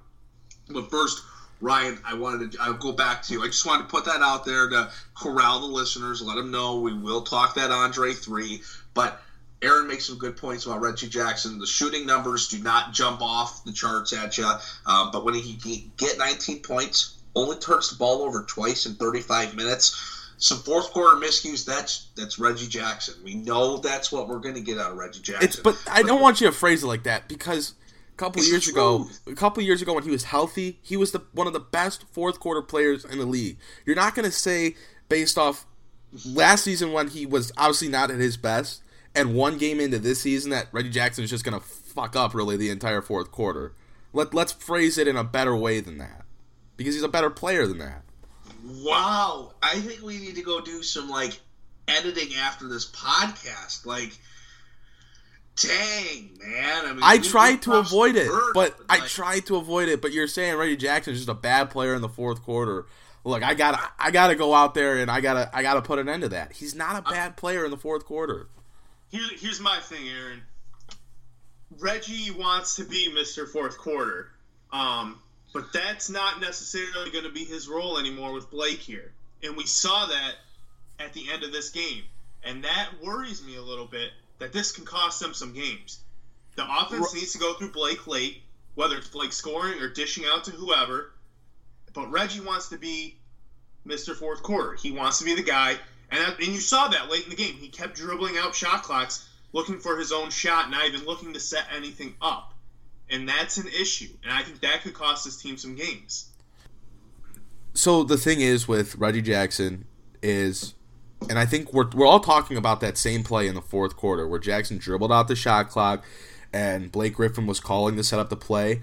But 0.68 0.90
first, 0.90 1.22
Ryan, 1.62 1.98
I 2.04 2.12
wanted 2.12 2.52
to 2.52 2.60
I'll 2.60 2.74
go 2.74 2.92
back 2.92 3.22
to 3.22 3.32
you. 3.32 3.42
I 3.42 3.46
just 3.46 3.64
wanted 3.64 3.84
to 3.84 3.88
put 3.88 4.04
that 4.04 4.20
out 4.20 4.44
there 4.44 4.68
to 4.68 4.90
corral 5.14 5.60
the 5.60 5.66
listeners, 5.66 6.20
let 6.20 6.36
them 6.36 6.50
know 6.50 6.80
we 6.80 6.92
will 6.92 7.22
talk 7.22 7.54
that 7.54 7.70
Andre 7.70 8.12
three. 8.12 8.60
But 8.92 9.22
Aaron 9.62 9.86
makes 9.86 10.06
some 10.06 10.18
good 10.18 10.36
points 10.36 10.66
about 10.66 10.82
Reggie 10.82 11.08
Jackson. 11.08 11.58
The 11.58 11.66
shooting 11.66 12.04
numbers 12.04 12.48
do 12.48 12.58
not 12.58 12.92
jump 12.92 13.22
off 13.22 13.64
the 13.64 13.72
charts 13.72 14.12
at 14.12 14.36
you, 14.36 14.52
uh, 14.84 15.10
but 15.10 15.24
when 15.24 15.32
he, 15.32 15.58
he 15.62 15.90
get 15.96 16.18
19 16.18 16.60
points, 16.60 17.15
only 17.36 17.56
turns 17.58 17.90
the 17.90 17.96
ball 17.96 18.22
over 18.22 18.42
twice 18.42 18.86
in 18.86 18.94
35 18.94 19.54
minutes. 19.54 20.12
Some 20.38 20.58
fourth 20.58 20.90
quarter 20.92 21.16
miscues. 21.16 21.64
That's 21.64 22.08
that's 22.16 22.38
Reggie 22.38 22.66
Jackson. 22.66 23.14
We 23.24 23.34
know 23.34 23.78
that's 23.78 24.10
what 24.10 24.28
we're 24.28 24.38
going 24.38 24.54
to 24.54 24.60
get 24.60 24.78
out 24.78 24.92
of 24.92 24.98
Reggie 24.98 25.20
Jackson. 25.20 25.48
It's 25.48 25.56
but 25.56 25.82
I 25.90 26.02
don't 26.02 26.20
want 26.20 26.40
you 26.40 26.46
to 26.46 26.52
phrase 26.52 26.82
it 26.82 26.86
like 26.86 27.04
that 27.04 27.28
because 27.28 27.74
a 28.12 28.16
couple 28.16 28.40
It's 28.40 28.50
years 28.50 28.68
ago, 28.68 29.08
a 29.26 29.34
couple 29.34 29.62
years 29.62 29.80
ago 29.80 29.94
when 29.94 30.04
he 30.04 30.10
was 30.10 30.24
healthy, 30.24 30.78
he 30.82 30.96
was 30.96 31.12
the 31.12 31.22
one 31.32 31.46
of 31.46 31.54
the 31.54 31.60
best 31.60 32.04
fourth 32.10 32.38
quarter 32.38 32.60
players 32.60 33.04
in 33.04 33.18
the 33.18 33.24
league. 33.24 33.56
You're 33.86 33.96
not 33.96 34.14
going 34.14 34.26
to 34.26 34.32
say 34.32 34.74
based 35.08 35.38
off 35.38 35.64
last 36.26 36.64
season 36.64 36.92
when 36.92 37.08
he 37.08 37.24
was 37.24 37.50
obviously 37.56 37.88
not 37.88 38.10
at 38.10 38.18
his 38.18 38.36
best, 38.36 38.82
and 39.14 39.34
one 39.34 39.56
game 39.56 39.80
into 39.80 39.98
this 39.98 40.20
season 40.20 40.50
that 40.50 40.68
Reggie 40.70 40.90
Jackson 40.90 41.24
is 41.24 41.30
just 41.30 41.44
going 41.44 41.58
to 41.58 41.66
fuck 41.66 42.14
up 42.14 42.34
really 42.34 42.58
the 42.58 42.68
entire 42.68 43.00
fourth 43.00 43.32
quarter. 43.32 43.72
Let 44.12 44.34
let's 44.34 44.52
phrase 44.52 44.98
it 44.98 45.08
in 45.08 45.16
a 45.16 45.24
better 45.24 45.56
way 45.56 45.80
than 45.80 45.96
that 45.96 46.25
because 46.76 46.94
he's 46.94 47.02
a 47.02 47.08
better 47.08 47.30
player 47.30 47.66
than 47.66 47.78
that. 47.78 48.02
Wow, 48.64 49.52
I 49.62 49.78
think 49.80 50.02
we 50.02 50.18
need 50.18 50.34
to 50.36 50.42
go 50.42 50.60
do 50.60 50.82
some 50.82 51.08
like 51.08 51.38
editing 51.88 52.34
after 52.36 52.68
this 52.68 52.90
podcast. 52.90 53.86
Like, 53.86 54.12
dang 55.56 56.38
man, 56.44 56.86
I 56.86 56.92
mean, 56.92 57.00
I 57.02 57.18
tried 57.18 57.62
to 57.62 57.74
avoid 57.74 58.16
it, 58.16 58.28
bird, 58.28 58.54
but 58.54 58.76
I 58.88 58.98
like, 58.98 59.08
tried 59.08 59.46
to 59.46 59.56
avoid 59.56 59.88
it. 59.88 60.02
But 60.02 60.12
you're 60.12 60.28
saying 60.28 60.56
Reggie 60.56 60.76
Jackson 60.76 61.12
is 61.12 61.20
just 61.20 61.28
a 61.28 61.34
bad 61.34 61.70
player 61.70 61.94
in 61.94 62.02
the 62.02 62.08
fourth 62.08 62.42
quarter. 62.42 62.86
Look, 63.24 63.42
I 63.42 63.54
gotta, 63.54 63.80
I 63.98 64.12
gotta 64.12 64.36
go 64.36 64.54
out 64.54 64.74
there 64.74 64.98
and 64.98 65.10
I 65.10 65.20
gotta, 65.20 65.50
I 65.52 65.62
gotta 65.62 65.82
put 65.82 65.98
an 65.98 66.08
end 66.08 66.22
to 66.22 66.28
that. 66.28 66.52
He's 66.52 66.76
not 66.76 66.96
a 66.96 67.02
bad 67.02 67.36
player 67.36 67.64
in 67.64 67.72
the 67.72 67.76
fourth 67.76 68.04
quarter. 68.04 68.48
Here, 69.10 69.22
here's 69.36 69.60
my 69.60 69.78
thing, 69.80 70.08
Aaron. 70.08 70.42
Reggie 71.78 72.30
wants 72.30 72.76
to 72.76 72.84
be 72.84 73.10
Mr. 73.10 73.48
Fourth 73.48 73.78
Quarter, 73.78 74.30
um, 74.72 75.18
but 75.52 75.72
that's 75.72 76.10
not 76.10 76.40
necessarily 76.40 77.10
going 77.10 77.24
to 77.24 77.30
be 77.30 77.44
his 77.44 77.68
role 77.68 77.98
anymore 77.98 78.32
with 78.32 78.50
Blake 78.50 78.78
here. 78.78 79.12
And 79.42 79.56
we 79.56 79.66
saw 79.66 80.06
that 80.06 80.34
at 80.98 81.12
the 81.12 81.30
end 81.32 81.42
of 81.42 81.52
this 81.52 81.70
game, 81.70 82.02
and 82.44 82.64
that 82.64 82.88
worries 83.02 83.44
me 83.44 83.56
a 83.56 83.62
little 83.62 83.86
bit 83.86 84.10
that 84.38 84.52
this 84.52 84.72
can 84.72 84.84
cost 84.84 85.20
them 85.20 85.34
some 85.34 85.52
games. 85.52 86.00
The 86.56 86.64
offense 86.64 87.14
needs 87.14 87.32
to 87.32 87.38
go 87.38 87.54
through 87.54 87.72
Blake 87.72 88.06
late, 88.06 88.42
whether 88.74 88.96
it's 88.96 89.08
Blake 89.08 89.32
scoring 89.32 89.80
or 89.80 89.88
dishing 89.88 90.24
out 90.26 90.44
to 90.44 90.50
whoever. 90.50 91.12
But 91.92 92.10
Reggie 92.10 92.40
wants 92.40 92.68
to 92.68 92.78
be 92.78 93.16
Mr. 93.86 94.14
Fourth 94.14 94.42
Quarter. 94.42 94.74
He 94.74 94.90
wants 94.90 95.18
to 95.18 95.24
be 95.24 95.34
the 95.34 95.42
guy, 95.42 95.78
and 96.10 96.20
that, 96.20 96.38
and 96.38 96.48
you 96.48 96.60
saw 96.60 96.88
that 96.88 97.10
late 97.10 97.24
in 97.24 97.30
the 97.30 97.36
game. 97.36 97.54
He 97.54 97.68
kept 97.68 97.96
dribbling 97.96 98.36
out 98.36 98.54
shot 98.54 98.82
clocks, 98.82 99.28
looking 99.52 99.78
for 99.78 99.98
his 99.98 100.12
own 100.12 100.30
shot, 100.30 100.70
not 100.70 100.86
even 100.86 101.04
looking 101.04 101.32
to 101.34 101.40
set 101.40 101.66
anything 101.74 102.14
up. 102.20 102.52
And 103.10 103.28
that's 103.28 103.56
an 103.56 103.68
issue, 103.68 104.08
and 104.24 104.32
I 104.32 104.42
think 104.42 104.60
that 104.60 104.82
could 104.82 104.94
cost 104.94 105.24
his 105.24 105.36
team 105.36 105.56
some 105.56 105.76
games. 105.76 106.30
So 107.72 108.02
the 108.02 108.16
thing 108.16 108.40
is 108.40 108.66
with 108.66 108.96
Reggie 108.96 109.22
Jackson 109.22 109.84
is, 110.22 110.74
and 111.28 111.38
I 111.38 111.46
think 111.46 111.72
we're 111.72 111.88
we're 111.90 112.06
all 112.06 112.20
talking 112.20 112.56
about 112.56 112.80
that 112.80 112.98
same 112.98 113.22
play 113.22 113.46
in 113.46 113.54
the 113.54 113.62
fourth 113.62 113.96
quarter 113.96 114.26
where 114.26 114.40
Jackson 114.40 114.78
dribbled 114.78 115.12
out 115.12 115.28
the 115.28 115.36
shot 115.36 115.68
clock, 115.68 116.04
and 116.52 116.90
Blake 116.90 117.14
Griffin 117.14 117.46
was 117.46 117.60
calling 117.60 117.96
to 117.96 118.02
set 118.02 118.18
up 118.18 118.28
the 118.28 118.36
play, 118.36 118.80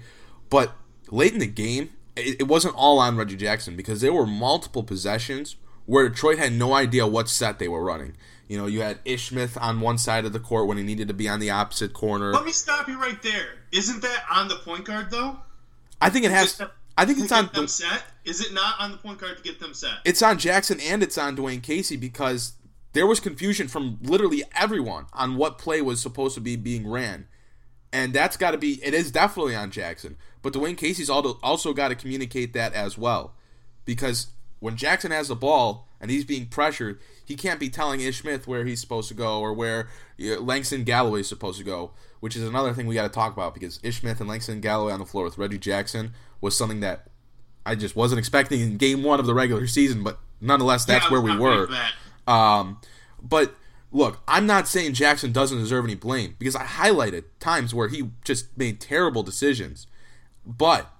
but 0.48 0.74
late 1.10 1.32
in 1.32 1.38
the 1.38 1.46
game, 1.46 1.90
it, 2.16 2.40
it 2.40 2.48
wasn't 2.48 2.74
all 2.76 2.98
on 2.98 3.16
Reggie 3.16 3.36
Jackson 3.36 3.76
because 3.76 4.00
there 4.00 4.12
were 4.12 4.26
multiple 4.26 4.82
possessions 4.82 5.56
where 5.86 6.08
Detroit 6.08 6.38
had 6.38 6.52
no 6.52 6.72
idea 6.72 7.06
what 7.06 7.28
set 7.28 7.58
they 7.58 7.68
were 7.68 7.82
running. 7.82 8.16
You 8.54 8.60
know, 8.60 8.66
you 8.66 8.82
had 8.82 9.00
Ish 9.04 9.30
Smith 9.30 9.58
on 9.60 9.80
one 9.80 9.98
side 9.98 10.24
of 10.24 10.32
the 10.32 10.38
court 10.38 10.68
when 10.68 10.76
he 10.78 10.84
needed 10.84 11.08
to 11.08 11.14
be 11.14 11.28
on 11.28 11.40
the 11.40 11.50
opposite 11.50 11.92
corner. 11.92 12.32
Let 12.32 12.44
me 12.44 12.52
stop 12.52 12.86
you 12.86 13.00
right 13.00 13.20
there. 13.20 13.48
Isn't 13.72 14.00
that 14.02 14.24
on 14.30 14.46
the 14.46 14.54
point 14.54 14.84
guard 14.84 15.10
though? 15.10 15.38
I 16.00 16.08
think 16.08 16.24
it 16.24 16.30
has. 16.30 16.62
I 16.96 17.04
think 17.04 17.18
it's 17.18 17.32
on. 17.32 17.50
them 17.52 17.66
set. 17.66 18.04
Is 18.24 18.40
it 18.40 18.54
not 18.54 18.76
on 18.78 18.92
the 18.92 18.96
point 18.96 19.18
guard 19.18 19.38
to 19.38 19.42
get 19.42 19.58
them 19.58 19.74
set? 19.74 19.94
it's 20.04 20.22
on 20.22 20.38
Jackson 20.38 20.78
and 20.78 21.02
it's 21.02 21.18
on 21.18 21.36
Dwane 21.36 21.64
Casey 21.64 21.96
because 21.96 22.52
there 22.92 23.08
was 23.08 23.18
confusion 23.18 23.66
from 23.66 23.98
literally 24.02 24.44
everyone 24.54 25.06
on 25.12 25.34
what 25.34 25.58
play 25.58 25.82
was 25.82 26.00
supposed 26.00 26.36
to 26.36 26.40
be 26.40 26.54
being 26.54 26.88
ran. 26.88 27.26
And 27.92 28.14
that's 28.14 28.36
got 28.36 28.52
to 28.52 28.58
be, 28.58 28.74
it 28.84 28.94
is 28.94 29.10
definitely 29.10 29.56
on 29.56 29.72
Jackson. 29.72 30.16
But 30.42 30.52
Dwane 30.52 30.76
Casey's 30.76 31.10
also, 31.10 31.40
also 31.42 31.72
got 31.72 31.88
to 31.88 31.96
communicate 31.96 32.52
that 32.52 32.72
as 32.72 32.96
well. 32.96 33.34
Because 33.84 34.28
when 34.64 34.76
Jackson 34.76 35.10
has 35.10 35.28
the 35.28 35.36
ball 35.36 35.86
and 36.00 36.10
he's 36.10 36.24
being 36.24 36.46
pressured, 36.46 36.98
he 37.22 37.36
can't 37.36 37.60
be 37.60 37.68
telling 37.68 38.00
Ish 38.00 38.22
Smith 38.22 38.48
where 38.48 38.64
he's 38.64 38.80
supposed 38.80 39.08
to 39.08 39.14
go 39.14 39.38
or 39.38 39.52
where 39.52 39.90
Langston 40.18 40.84
Galloway 40.84 41.20
is 41.20 41.28
supposed 41.28 41.58
to 41.58 41.64
go, 41.64 41.90
which 42.20 42.34
is 42.34 42.48
another 42.48 42.72
thing 42.72 42.86
we 42.86 42.94
got 42.94 43.02
to 43.02 43.10
talk 43.10 43.34
about 43.34 43.52
because 43.52 43.78
Ish 43.82 44.00
Smith 44.00 44.20
and 44.20 44.28
Langston 44.28 44.62
Galloway 44.62 44.94
on 44.94 45.00
the 45.00 45.04
floor 45.04 45.24
with 45.24 45.36
Reggie 45.36 45.58
Jackson 45.58 46.14
was 46.40 46.56
something 46.56 46.80
that 46.80 47.08
I 47.66 47.74
just 47.74 47.94
wasn't 47.94 48.20
expecting 48.20 48.62
in 48.62 48.78
game 48.78 49.02
one 49.02 49.20
of 49.20 49.26
the 49.26 49.34
regular 49.34 49.66
season, 49.66 50.02
but 50.02 50.18
nonetheless, 50.40 50.86
that's 50.86 51.04
Yeah, 51.04 51.10
where 51.10 51.20
we 51.20 51.36
were. 51.36 51.68
Um, 52.26 52.80
but 53.22 53.54
look, 53.92 54.22
I'm 54.26 54.46
not 54.46 54.66
saying 54.66 54.94
Jackson 54.94 55.30
doesn't 55.30 55.58
deserve 55.58 55.84
any 55.84 55.94
blame 55.94 56.36
because 56.38 56.56
I 56.56 56.64
highlighted 56.64 57.24
times 57.38 57.74
where 57.74 57.88
he 57.88 58.12
just 58.24 58.56
made 58.56 58.80
terrible 58.80 59.22
decisions, 59.22 59.88
but 60.46 60.90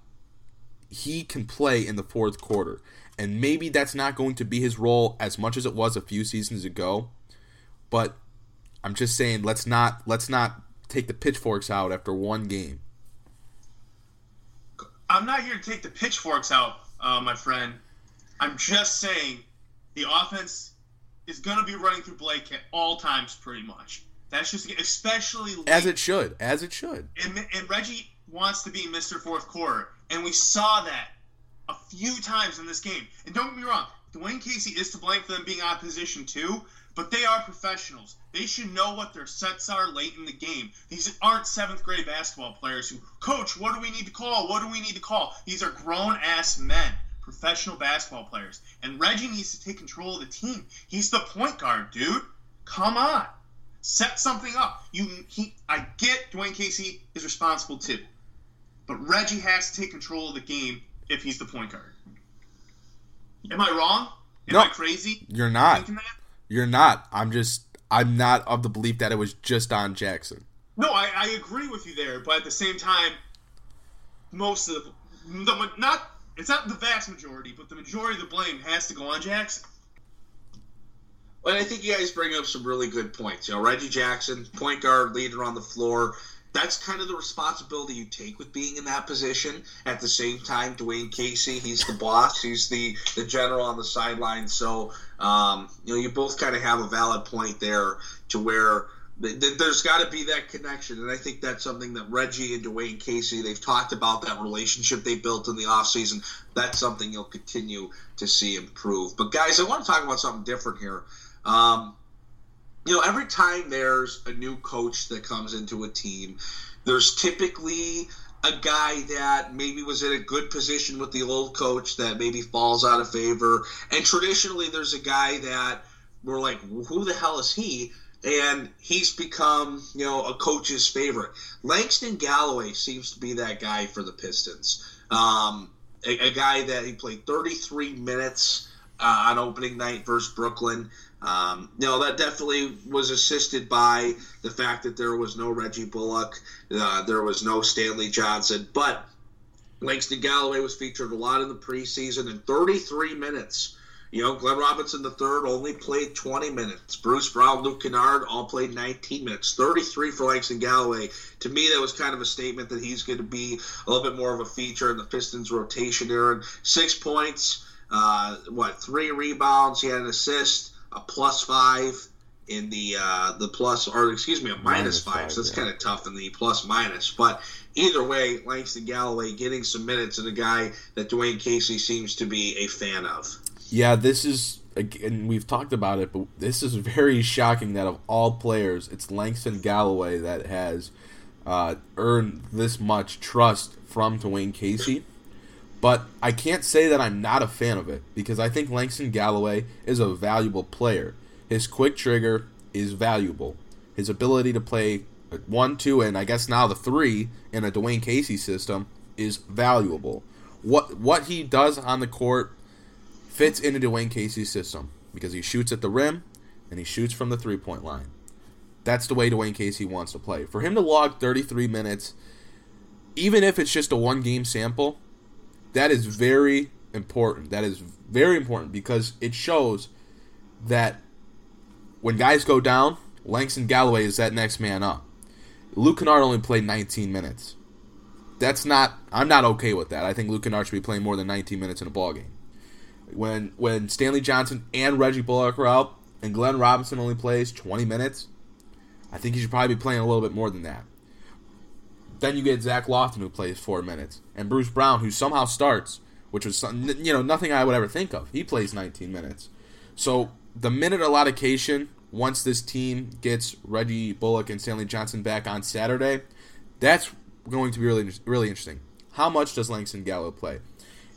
he 0.90 1.24
can 1.24 1.46
play 1.46 1.86
in 1.86 1.96
the 1.96 2.02
fourth 2.02 2.42
quarter. 2.42 2.82
And 3.18 3.40
maybe 3.40 3.68
that's 3.68 3.94
not 3.94 4.16
going 4.16 4.34
to 4.36 4.44
be 4.44 4.60
his 4.60 4.78
role 4.78 5.16
as 5.20 5.38
much 5.38 5.56
as 5.56 5.66
it 5.66 5.74
was 5.74 5.96
a 5.96 6.00
few 6.00 6.24
seasons 6.24 6.64
ago. 6.64 7.10
But 7.90 8.16
I'm 8.82 8.94
just 8.94 9.16
saying 9.16 9.42
let's 9.42 9.66
not 9.66 10.02
let's 10.06 10.28
not 10.28 10.62
take 10.88 11.06
the 11.06 11.14
pitchforks 11.14 11.70
out 11.70 11.92
after 11.92 12.12
one 12.12 12.44
game. 12.44 12.80
I'm 15.08 15.26
not 15.26 15.42
here 15.42 15.56
to 15.56 15.70
take 15.70 15.82
the 15.82 15.90
pitchforks 15.90 16.50
out, 16.50 16.80
uh, 17.00 17.20
my 17.20 17.34
friend. 17.34 17.74
I'm 18.40 18.56
just 18.56 19.00
saying 19.00 19.38
the 19.94 20.06
offense 20.10 20.72
is 21.26 21.38
going 21.38 21.58
to 21.58 21.64
be 21.64 21.76
running 21.76 22.02
through 22.02 22.16
Blake 22.16 22.52
at 22.52 22.60
all 22.72 22.96
times, 22.96 23.34
pretty 23.34 23.62
much. 23.62 24.02
That's 24.30 24.50
just 24.50 24.70
especially 24.80 25.54
late. 25.54 25.68
as 25.68 25.86
it 25.86 25.98
should, 25.98 26.36
as 26.40 26.62
it 26.62 26.72
should. 26.72 27.08
And, 27.24 27.46
and 27.54 27.70
Reggie 27.70 28.10
wants 28.30 28.62
to 28.64 28.70
be 28.70 28.86
Mr. 28.88 29.20
Fourth 29.20 29.46
Quarter, 29.46 29.88
and 30.10 30.24
we 30.24 30.32
saw 30.32 30.82
that 30.84 31.08
few 31.94 32.20
times 32.20 32.58
in 32.58 32.66
this 32.66 32.80
game. 32.80 33.06
And 33.26 33.34
don't 33.34 33.50
get 33.50 33.56
me 33.56 33.62
wrong, 33.64 33.86
Dwane 34.12 34.42
Casey 34.42 34.70
is 34.70 34.90
to 34.90 34.98
blame 34.98 35.22
for 35.22 35.32
them 35.32 35.44
being 35.44 35.60
out 35.60 35.76
of 35.76 35.80
position 35.80 36.24
too, 36.24 36.62
but 36.94 37.10
they 37.10 37.24
are 37.24 37.42
professionals. 37.42 38.16
They 38.32 38.46
should 38.46 38.72
know 38.72 38.94
what 38.94 39.12
their 39.12 39.26
sets 39.26 39.68
are 39.68 39.90
late 39.90 40.14
in 40.16 40.24
the 40.24 40.32
game. 40.32 40.70
These 40.88 41.16
aren't 41.22 41.46
seventh 41.46 41.82
grade 41.82 42.06
basketball 42.06 42.54
players 42.54 42.88
who, 42.88 42.98
Coach, 43.20 43.56
what 43.56 43.74
do 43.74 43.80
we 43.80 43.90
need 43.90 44.06
to 44.06 44.12
call? 44.12 44.48
What 44.48 44.62
do 44.62 44.68
we 44.68 44.80
need 44.80 44.94
to 44.94 45.00
call? 45.00 45.34
These 45.44 45.62
are 45.62 45.70
grown 45.70 46.16
ass 46.22 46.58
men, 46.58 46.92
professional 47.22 47.76
basketball 47.76 48.24
players. 48.24 48.60
And 48.82 49.00
Reggie 49.00 49.28
needs 49.28 49.56
to 49.56 49.64
take 49.64 49.78
control 49.78 50.14
of 50.14 50.20
the 50.20 50.26
team. 50.26 50.66
He's 50.88 51.10
the 51.10 51.20
point 51.20 51.58
guard, 51.58 51.90
dude. 51.90 52.22
Come 52.64 52.96
on. 52.96 53.26
Set 53.82 54.18
something 54.18 54.54
up. 54.56 54.86
You 54.92 55.24
he 55.28 55.54
I 55.68 55.86
get 55.98 56.30
Dwane 56.32 56.54
Casey 56.54 57.02
is 57.14 57.24
responsible 57.24 57.78
too. 57.78 57.98
But 58.86 58.96
Reggie 59.08 59.40
has 59.40 59.70
to 59.70 59.80
take 59.80 59.90
control 59.90 60.28
of 60.28 60.34
the 60.34 60.40
game 60.40 60.82
if 61.08 61.22
he's 61.22 61.38
the 61.38 61.44
point 61.44 61.70
guard. 61.70 61.92
Am 63.50 63.60
I 63.60 63.70
wrong? 63.70 64.08
Am 64.48 64.54
No. 64.54 64.60
I 64.60 64.68
crazy? 64.68 65.26
You're 65.28 65.50
not. 65.50 65.88
You're 66.48 66.66
not. 66.66 67.06
I'm 67.12 67.30
just 67.30 67.64
I'm 67.90 68.16
not 68.16 68.46
of 68.46 68.62
the 68.62 68.68
belief 68.68 68.98
that 68.98 69.12
it 69.12 69.16
was 69.16 69.34
just 69.34 69.72
on 69.72 69.94
Jackson. 69.94 70.44
No, 70.76 70.88
I, 70.90 71.08
I 71.14 71.28
agree 71.30 71.68
with 71.68 71.86
you 71.86 71.94
there, 71.94 72.20
but 72.20 72.38
at 72.38 72.44
the 72.44 72.50
same 72.50 72.76
time, 72.76 73.12
most 74.32 74.68
of 74.68 74.74
the, 75.26 75.44
the 75.44 75.70
not 75.78 76.10
it's 76.36 76.48
not 76.48 76.66
the 76.68 76.74
vast 76.74 77.08
majority, 77.08 77.54
but 77.56 77.68
the 77.68 77.76
majority 77.76 78.20
of 78.20 78.28
the 78.28 78.34
blame 78.34 78.58
has 78.60 78.88
to 78.88 78.94
go 78.94 79.08
on 79.10 79.20
Jackson. 79.20 79.68
Well, 81.44 81.54
I 81.56 81.62
think 81.62 81.84
you 81.84 81.94
guys 81.94 82.10
bring 82.10 82.34
up 82.34 82.46
some 82.46 82.66
really 82.66 82.88
good 82.88 83.12
points. 83.12 83.48
You 83.48 83.54
know, 83.54 83.60
Reggie 83.60 83.90
Jackson, 83.90 84.46
point 84.56 84.80
guard, 84.80 85.14
leader 85.14 85.44
on 85.44 85.54
the 85.54 85.60
floor. 85.60 86.16
That's 86.54 86.78
kind 86.78 87.00
of 87.00 87.08
the 87.08 87.16
responsibility 87.16 87.94
you 87.94 88.04
take 88.04 88.38
with 88.38 88.52
being 88.52 88.76
in 88.76 88.84
that 88.84 89.08
position. 89.08 89.64
At 89.86 90.00
the 90.00 90.06
same 90.06 90.38
time, 90.38 90.76
Dwane 90.76 91.10
Casey, 91.10 91.58
he's 91.58 91.84
the 91.84 91.94
boss. 91.94 92.40
He's 92.40 92.68
the, 92.68 92.96
the 93.16 93.26
general 93.26 93.66
on 93.66 93.76
the 93.76 93.82
sideline. 93.82 94.46
So, 94.46 94.92
um, 95.18 95.68
you 95.84 95.94
know, 95.94 96.00
you 96.00 96.10
both 96.10 96.38
kind 96.38 96.54
of 96.54 96.62
have 96.62 96.78
a 96.78 96.86
valid 96.86 97.24
point 97.24 97.58
there 97.58 97.96
to 98.28 98.38
where 98.38 98.86
th- 99.20 99.40
th- 99.40 99.58
there's 99.58 99.82
got 99.82 100.04
to 100.04 100.10
be 100.10 100.24
that 100.26 100.48
connection. 100.48 101.00
And 101.00 101.10
I 101.10 101.16
think 101.16 101.40
that's 101.40 101.64
something 101.64 101.92
that 101.94 102.04
Reggie 102.08 102.54
and 102.54 102.64
Dwane 102.64 103.00
Casey, 103.00 103.42
they've 103.42 103.60
talked 103.60 103.92
about 103.92 104.22
that 104.22 104.40
relationship 104.40 105.02
they 105.02 105.16
built 105.16 105.48
in 105.48 105.56
the 105.56 105.64
offseason. 105.64 106.24
That's 106.54 106.78
something 106.78 107.12
you'll 107.12 107.24
continue 107.24 107.90
to 108.18 108.28
see 108.28 108.54
improve. 108.54 109.16
But, 109.16 109.32
guys, 109.32 109.58
I 109.58 109.64
want 109.64 109.84
to 109.84 109.90
talk 109.90 110.04
about 110.04 110.20
something 110.20 110.44
different 110.44 110.78
here. 110.78 111.02
Um, 111.44 111.96
you 112.86 112.94
know, 112.94 113.00
every 113.00 113.26
time 113.26 113.70
there's 113.70 114.20
a 114.26 114.32
new 114.32 114.56
coach 114.56 115.08
that 115.08 115.22
comes 115.22 115.54
into 115.54 115.84
a 115.84 115.88
team, 115.88 116.38
there's 116.84 117.14
typically 117.14 118.08
a 118.44 118.52
guy 118.60 119.00
that 119.02 119.54
maybe 119.54 119.82
was 119.82 120.02
in 120.02 120.12
a 120.12 120.18
good 120.18 120.50
position 120.50 120.98
with 120.98 121.12
the 121.12 121.22
old 121.22 121.56
coach 121.56 121.96
that 121.96 122.18
maybe 122.18 122.42
falls 122.42 122.84
out 122.84 123.00
of 123.00 123.10
favor. 123.10 123.64
And 123.90 124.04
traditionally, 124.04 124.68
there's 124.68 124.92
a 124.92 124.98
guy 124.98 125.38
that 125.38 125.86
we're 126.22 126.40
like, 126.40 126.60
who 126.60 127.04
the 127.04 127.14
hell 127.14 127.38
is 127.38 127.54
he? 127.54 127.92
And 128.22 128.70
he's 128.78 129.14
become, 129.14 129.82
you 129.94 130.04
know, 130.04 130.24
a 130.24 130.34
coach's 130.34 130.86
favorite. 130.86 131.30
Langston 131.62 132.16
Galloway 132.16 132.72
seems 132.72 133.12
to 133.12 133.20
be 133.20 133.34
that 133.34 133.60
guy 133.60 133.86
for 133.86 134.02
the 134.02 134.12
Pistons. 134.12 134.84
Um, 135.10 135.70
a, 136.06 136.28
a 136.28 136.30
guy 136.30 136.62
that 136.64 136.84
he 136.84 136.92
played 136.92 137.26
33 137.26 137.94
minutes 137.94 138.68
uh, 139.00 139.26
on 139.28 139.38
opening 139.38 139.76
night 139.76 140.06
versus 140.06 140.32
Brooklyn. 140.32 140.90
Um, 141.24 141.70
that 142.00 142.18
definitely 142.18 142.76
was 142.88 143.10
assisted 143.10 143.68
by 143.68 144.12
the 144.42 144.50
fact 144.50 144.82
that 144.82 144.96
there 144.96 145.16
was 145.16 145.36
no 145.36 145.50
Reggie 145.50 145.86
Bullock, 145.86 146.38
uh, 146.70 147.02
there 147.04 147.22
was 147.22 147.42
no 147.42 147.62
Stanley 147.62 148.10
Johnson, 148.10 148.68
but 148.74 149.06
Langston 149.80 150.20
Galloway 150.20 150.60
was 150.60 150.74
featured 150.74 151.12
a 151.12 151.16
lot 151.16 151.40
in 151.40 151.48
the 151.48 151.54
preseason 151.54 152.30
in 152.30 152.40
33 152.40 153.14
minutes. 153.14 153.76
You 154.10 154.22
know, 154.22 154.36
Glenn 154.36 154.58
Robinson 154.58 155.02
the 155.02 155.10
third 155.10 155.44
only 155.44 155.72
played 155.72 156.14
20 156.14 156.50
minutes. 156.50 156.94
Bruce 156.94 157.30
Brown, 157.30 157.62
Luke 157.62 157.82
Kennard 157.82 158.24
all 158.28 158.44
played 158.44 158.72
19 158.72 159.24
minutes. 159.24 159.54
33 159.54 160.12
for 160.12 160.26
Langston 160.26 160.60
Galloway. 160.60 161.08
To 161.40 161.48
me, 161.48 161.68
that 161.70 161.80
was 161.80 161.92
kind 161.92 162.14
of 162.14 162.20
a 162.20 162.24
statement 162.24 162.68
that 162.68 162.82
he's 162.82 163.02
going 163.02 163.16
to 163.16 163.24
be 163.24 163.58
a 163.86 163.90
little 163.90 164.08
bit 164.08 164.16
more 164.16 164.32
of 164.32 164.40
a 164.40 164.48
feature 164.48 164.92
in 164.92 164.98
the 164.98 165.04
Pistons 165.04 165.50
rotation 165.50 166.06
here. 166.06 166.42
Six 166.62 166.94
points, 166.94 167.64
uh, 167.90 168.36
what, 168.50 168.80
three 168.80 169.10
rebounds. 169.10 169.80
He 169.80 169.88
had 169.88 170.02
an 170.02 170.06
assist, 170.06 170.73
a 170.94 171.00
plus 171.00 171.42
five 171.42 171.94
in 172.48 172.70
the 172.70 172.96
uh, 172.98 173.32
the 173.38 173.48
plus, 173.48 173.88
or 173.88 174.12
excuse 174.12 174.42
me, 174.42 174.50
a 174.50 174.56
minus, 174.56 174.64
Minus 174.64 175.02
five. 175.02 175.14
five, 175.14 175.32
So 175.32 175.42
that's 175.42 175.56
yeah. 175.56 175.62
kind 175.64 175.74
of 175.74 175.80
tough 175.80 176.06
in 176.06 176.14
the 176.14 176.30
plus 176.30 176.66
minus. 176.66 177.10
But 177.10 177.40
either 177.74 178.02
way, 178.02 178.40
Langston 178.44 178.84
Galloway 178.84 179.32
getting 179.32 179.64
some 179.64 179.86
minutes 179.86 180.18
and 180.18 180.28
a 180.28 180.32
guy 180.32 180.72
that 180.94 181.08
Dwane 181.08 181.40
Casey 181.40 181.78
seems 181.78 182.16
to 182.16 182.26
be 182.26 182.56
a 182.58 182.66
fan 182.66 183.06
of. 183.06 183.26
Yeah, 183.70 183.96
this 183.96 184.24
is 184.24 184.60
and 184.76 185.28
we've 185.28 185.46
talked 185.46 185.72
about 185.72 185.98
it, 186.00 186.12
but 186.12 186.26
this 186.38 186.62
is 186.62 186.74
very 186.74 187.22
shocking 187.22 187.74
that 187.74 187.86
of 187.86 187.98
all 188.06 188.32
players, 188.32 188.88
it's 188.88 189.10
Langston 189.10 189.60
Galloway 189.60 190.18
that 190.18 190.46
has 190.46 190.90
uh, 191.46 191.76
earned 191.96 192.42
this 192.52 192.80
much 192.80 193.20
trust 193.20 193.74
from 193.86 194.18
Dwane 194.18 194.52
Casey. 194.52 195.04
But 195.84 196.06
I 196.22 196.32
can't 196.32 196.64
say 196.64 196.88
that 196.88 197.02
I'm 197.02 197.20
not 197.20 197.42
a 197.42 197.46
fan 197.46 197.76
of 197.76 197.90
it 197.90 198.02
because 198.14 198.38
I 198.40 198.48
think 198.48 198.70
Langston 198.70 199.10
Galloway 199.10 199.66
is 199.84 200.00
a 200.00 200.14
valuable 200.14 200.64
player. 200.64 201.14
His 201.50 201.66
quick 201.66 201.94
trigger 201.94 202.46
is 202.72 202.94
valuable. 202.94 203.54
His 203.94 204.08
ability 204.08 204.54
to 204.54 204.62
play 204.62 205.02
one, 205.46 205.76
two, 205.76 206.00
and 206.00 206.16
I 206.16 206.24
guess 206.24 206.48
now 206.48 206.66
the 206.66 206.74
three 206.74 207.28
in 207.52 207.64
a 207.64 207.70
Dwane 207.70 208.02
Casey 208.02 208.38
system 208.38 208.86
is 209.18 209.36
valuable. 209.36 210.22
What 210.62 210.96
what 210.96 211.24
he 211.24 211.42
does 211.42 211.76
on 211.76 212.00
the 212.00 212.06
court 212.06 212.52
fits 213.28 213.60
into 213.60 213.78
Dwane 213.78 214.10
Casey's 214.10 214.50
system 214.50 214.88
because 215.12 215.34
he 215.34 215.42
shoots 215.42 215.70
at 215.70 215.82
the 215.82 215.90
rim 215.90 216.24
and 216.70 216.78
he 216.78 216.84
shoots 216.86 217.12
from 217.12 217.28
the 217.28 217.36
three 217.36 217.58
point 217.58 217.84
line. 217.84 218.06
That's 218.84 219.06
the 219.06 219.14
way 219.14 219.28
Dwane 219.28 219.54
Casey 219.54 219.84
wants 219.84 220.12
to 220.12 220.18
play. 220.18 220.46
For 220.46 220.62
him 220.62 220.74
to 220.76 220.80
log 220.80 221.20
33 221.20 221.68
minutes, 221.68 222.14
even 223.16 223.44
if 223.44 223.58
it's 223.58 223.70
just 223.70 223.92
a 223.92 223.96
one 223.96 224.22
game 224.22 224.46
sample, 224.46 224.98
that 225.74 225.90
is 225.90 226.06
very 226.06 226.70
important. 226.92 227.50
That 227.50 227.64
is 227.64 227.78
very 227.78 228.36
important 228.36 228.72
because 228.72 229.12
it 229.20 229.34
shows 229.34 229.88
that 230.66 231.00
when 232.00 232.16
guys 232.16 232.44
go 232.44 232.60
down, 232.60 232.96
Langston 233.24 233.66
Galloway 233.66 234.04
is 234.04 234.16
that 234.16 234.32
next 234.32 234.60
man 234.60 234.82
up. 234.82 235.04
Luke 235.74 235.98
Kennard 235.98 236.22
only 236.22 236.38
played 236.38 236.64
19 236.64 237.12
minutes. 237.12 237.56
That's 238.38 238.64
not. 238.64 238.94
I'm 239.12 239.28
not 239.28 239.44
okay 239.44 239.74
with 239.74 239.88
that. 239.90 240.04
I 240.04 240.12
think 240.12 240.28
Luke 240.28 240.42
Kennard 240.42 240.66
should 240.66 240.72
be 240.76 240.80
playing 240.80 241.02
more 241.02 241.16
than 241.16 241.26
19 241.26 241.58
minutes 241.58 241.80
in 241.80 241.86
a 241.86 241.90
ball 241.90 242.12
game. 242.12 242.32
When 243.12 243.52
when 243.56 243.88
Stanley 243.88 244.20
Johnson 244.20 244.64
and 244.72 244.98
Reggie 244.98 245.20
Bullock 245.20 245.58
are 245.58 245.66
out, 245.66 245.94
and 246.22 246.34
Glenn 246.34 246.58
Robinson 246.58 246.98
only 246.98 247.14
plays 247.14 247.52
20 247.52 247.84
minutes, 247.84 248.28
I 249.12 249.18
think 249.18 249.34
he 249.34 249.40
should 249.40 249.50
probably 249.50 249.74
be 249.74 249.80
playing 249.80 250.00
a 250.00 250.06
little 250.06 250.22
bit 250.22 250.32
more 250.32 250.50
than 250.50 250.62
that. 250.62 250.84
Then 252.24 252.38
you 252.38 252.42
get 252.42 252.62
Zach 252.62 252.86
Lofton 252.86 253.18
who 253.18 253.28
plays 253.28 253.58
four 253.58 253.82
minutes, 253.82 254.22
and 254.34 254.48
Bruce 254.48 254.70
Brown 254.70 255.00
who 255.00 255.10
somehow 255.10 255.44
starts, 255.44 256.00
which 256.30 256.46
was 256.46 256.62
you 256.62 257.12
know 257.12 257.20
nothing 257.20 257.52
I 257.52 257.66
would 257.66 257.74
ever 257.74 257.86
think 257.86 258.14
of. 258.14 258.30
He 258.30 258.42
plays 258.42 258.72
19 258.72 259.12
minutes. 259.12 259.50
So 259.94 260.30
the 260.56 260.70
minute 260.70 261.02
allocation 261.02 261.90
once 262.10 262.42
this 262.42 262.62
team 262.62 263.10
gets 263.20 263.56
Reggie 263.62 264.14
Bullock 264.14 264.48
and 264.48 264.58
Stanley 264.58 264.86
Johnson 264.86 265.22
back 265.22 265.46
on 265.46 265.62
Saturday, 265.62 266.22
that's 266.80 267.10
going 267.46 267.72
to 267.72 267.78
be 267.78 267.84
really 267.84 268.10
really 268.24 268.48
interesting. 268.48 268.80
How 269.12 269.28
much 269.28 269.54
does 269.54 269.68
Langston 269.68 270.02
Gallo 270.02 270.30
play? 270.30 270.60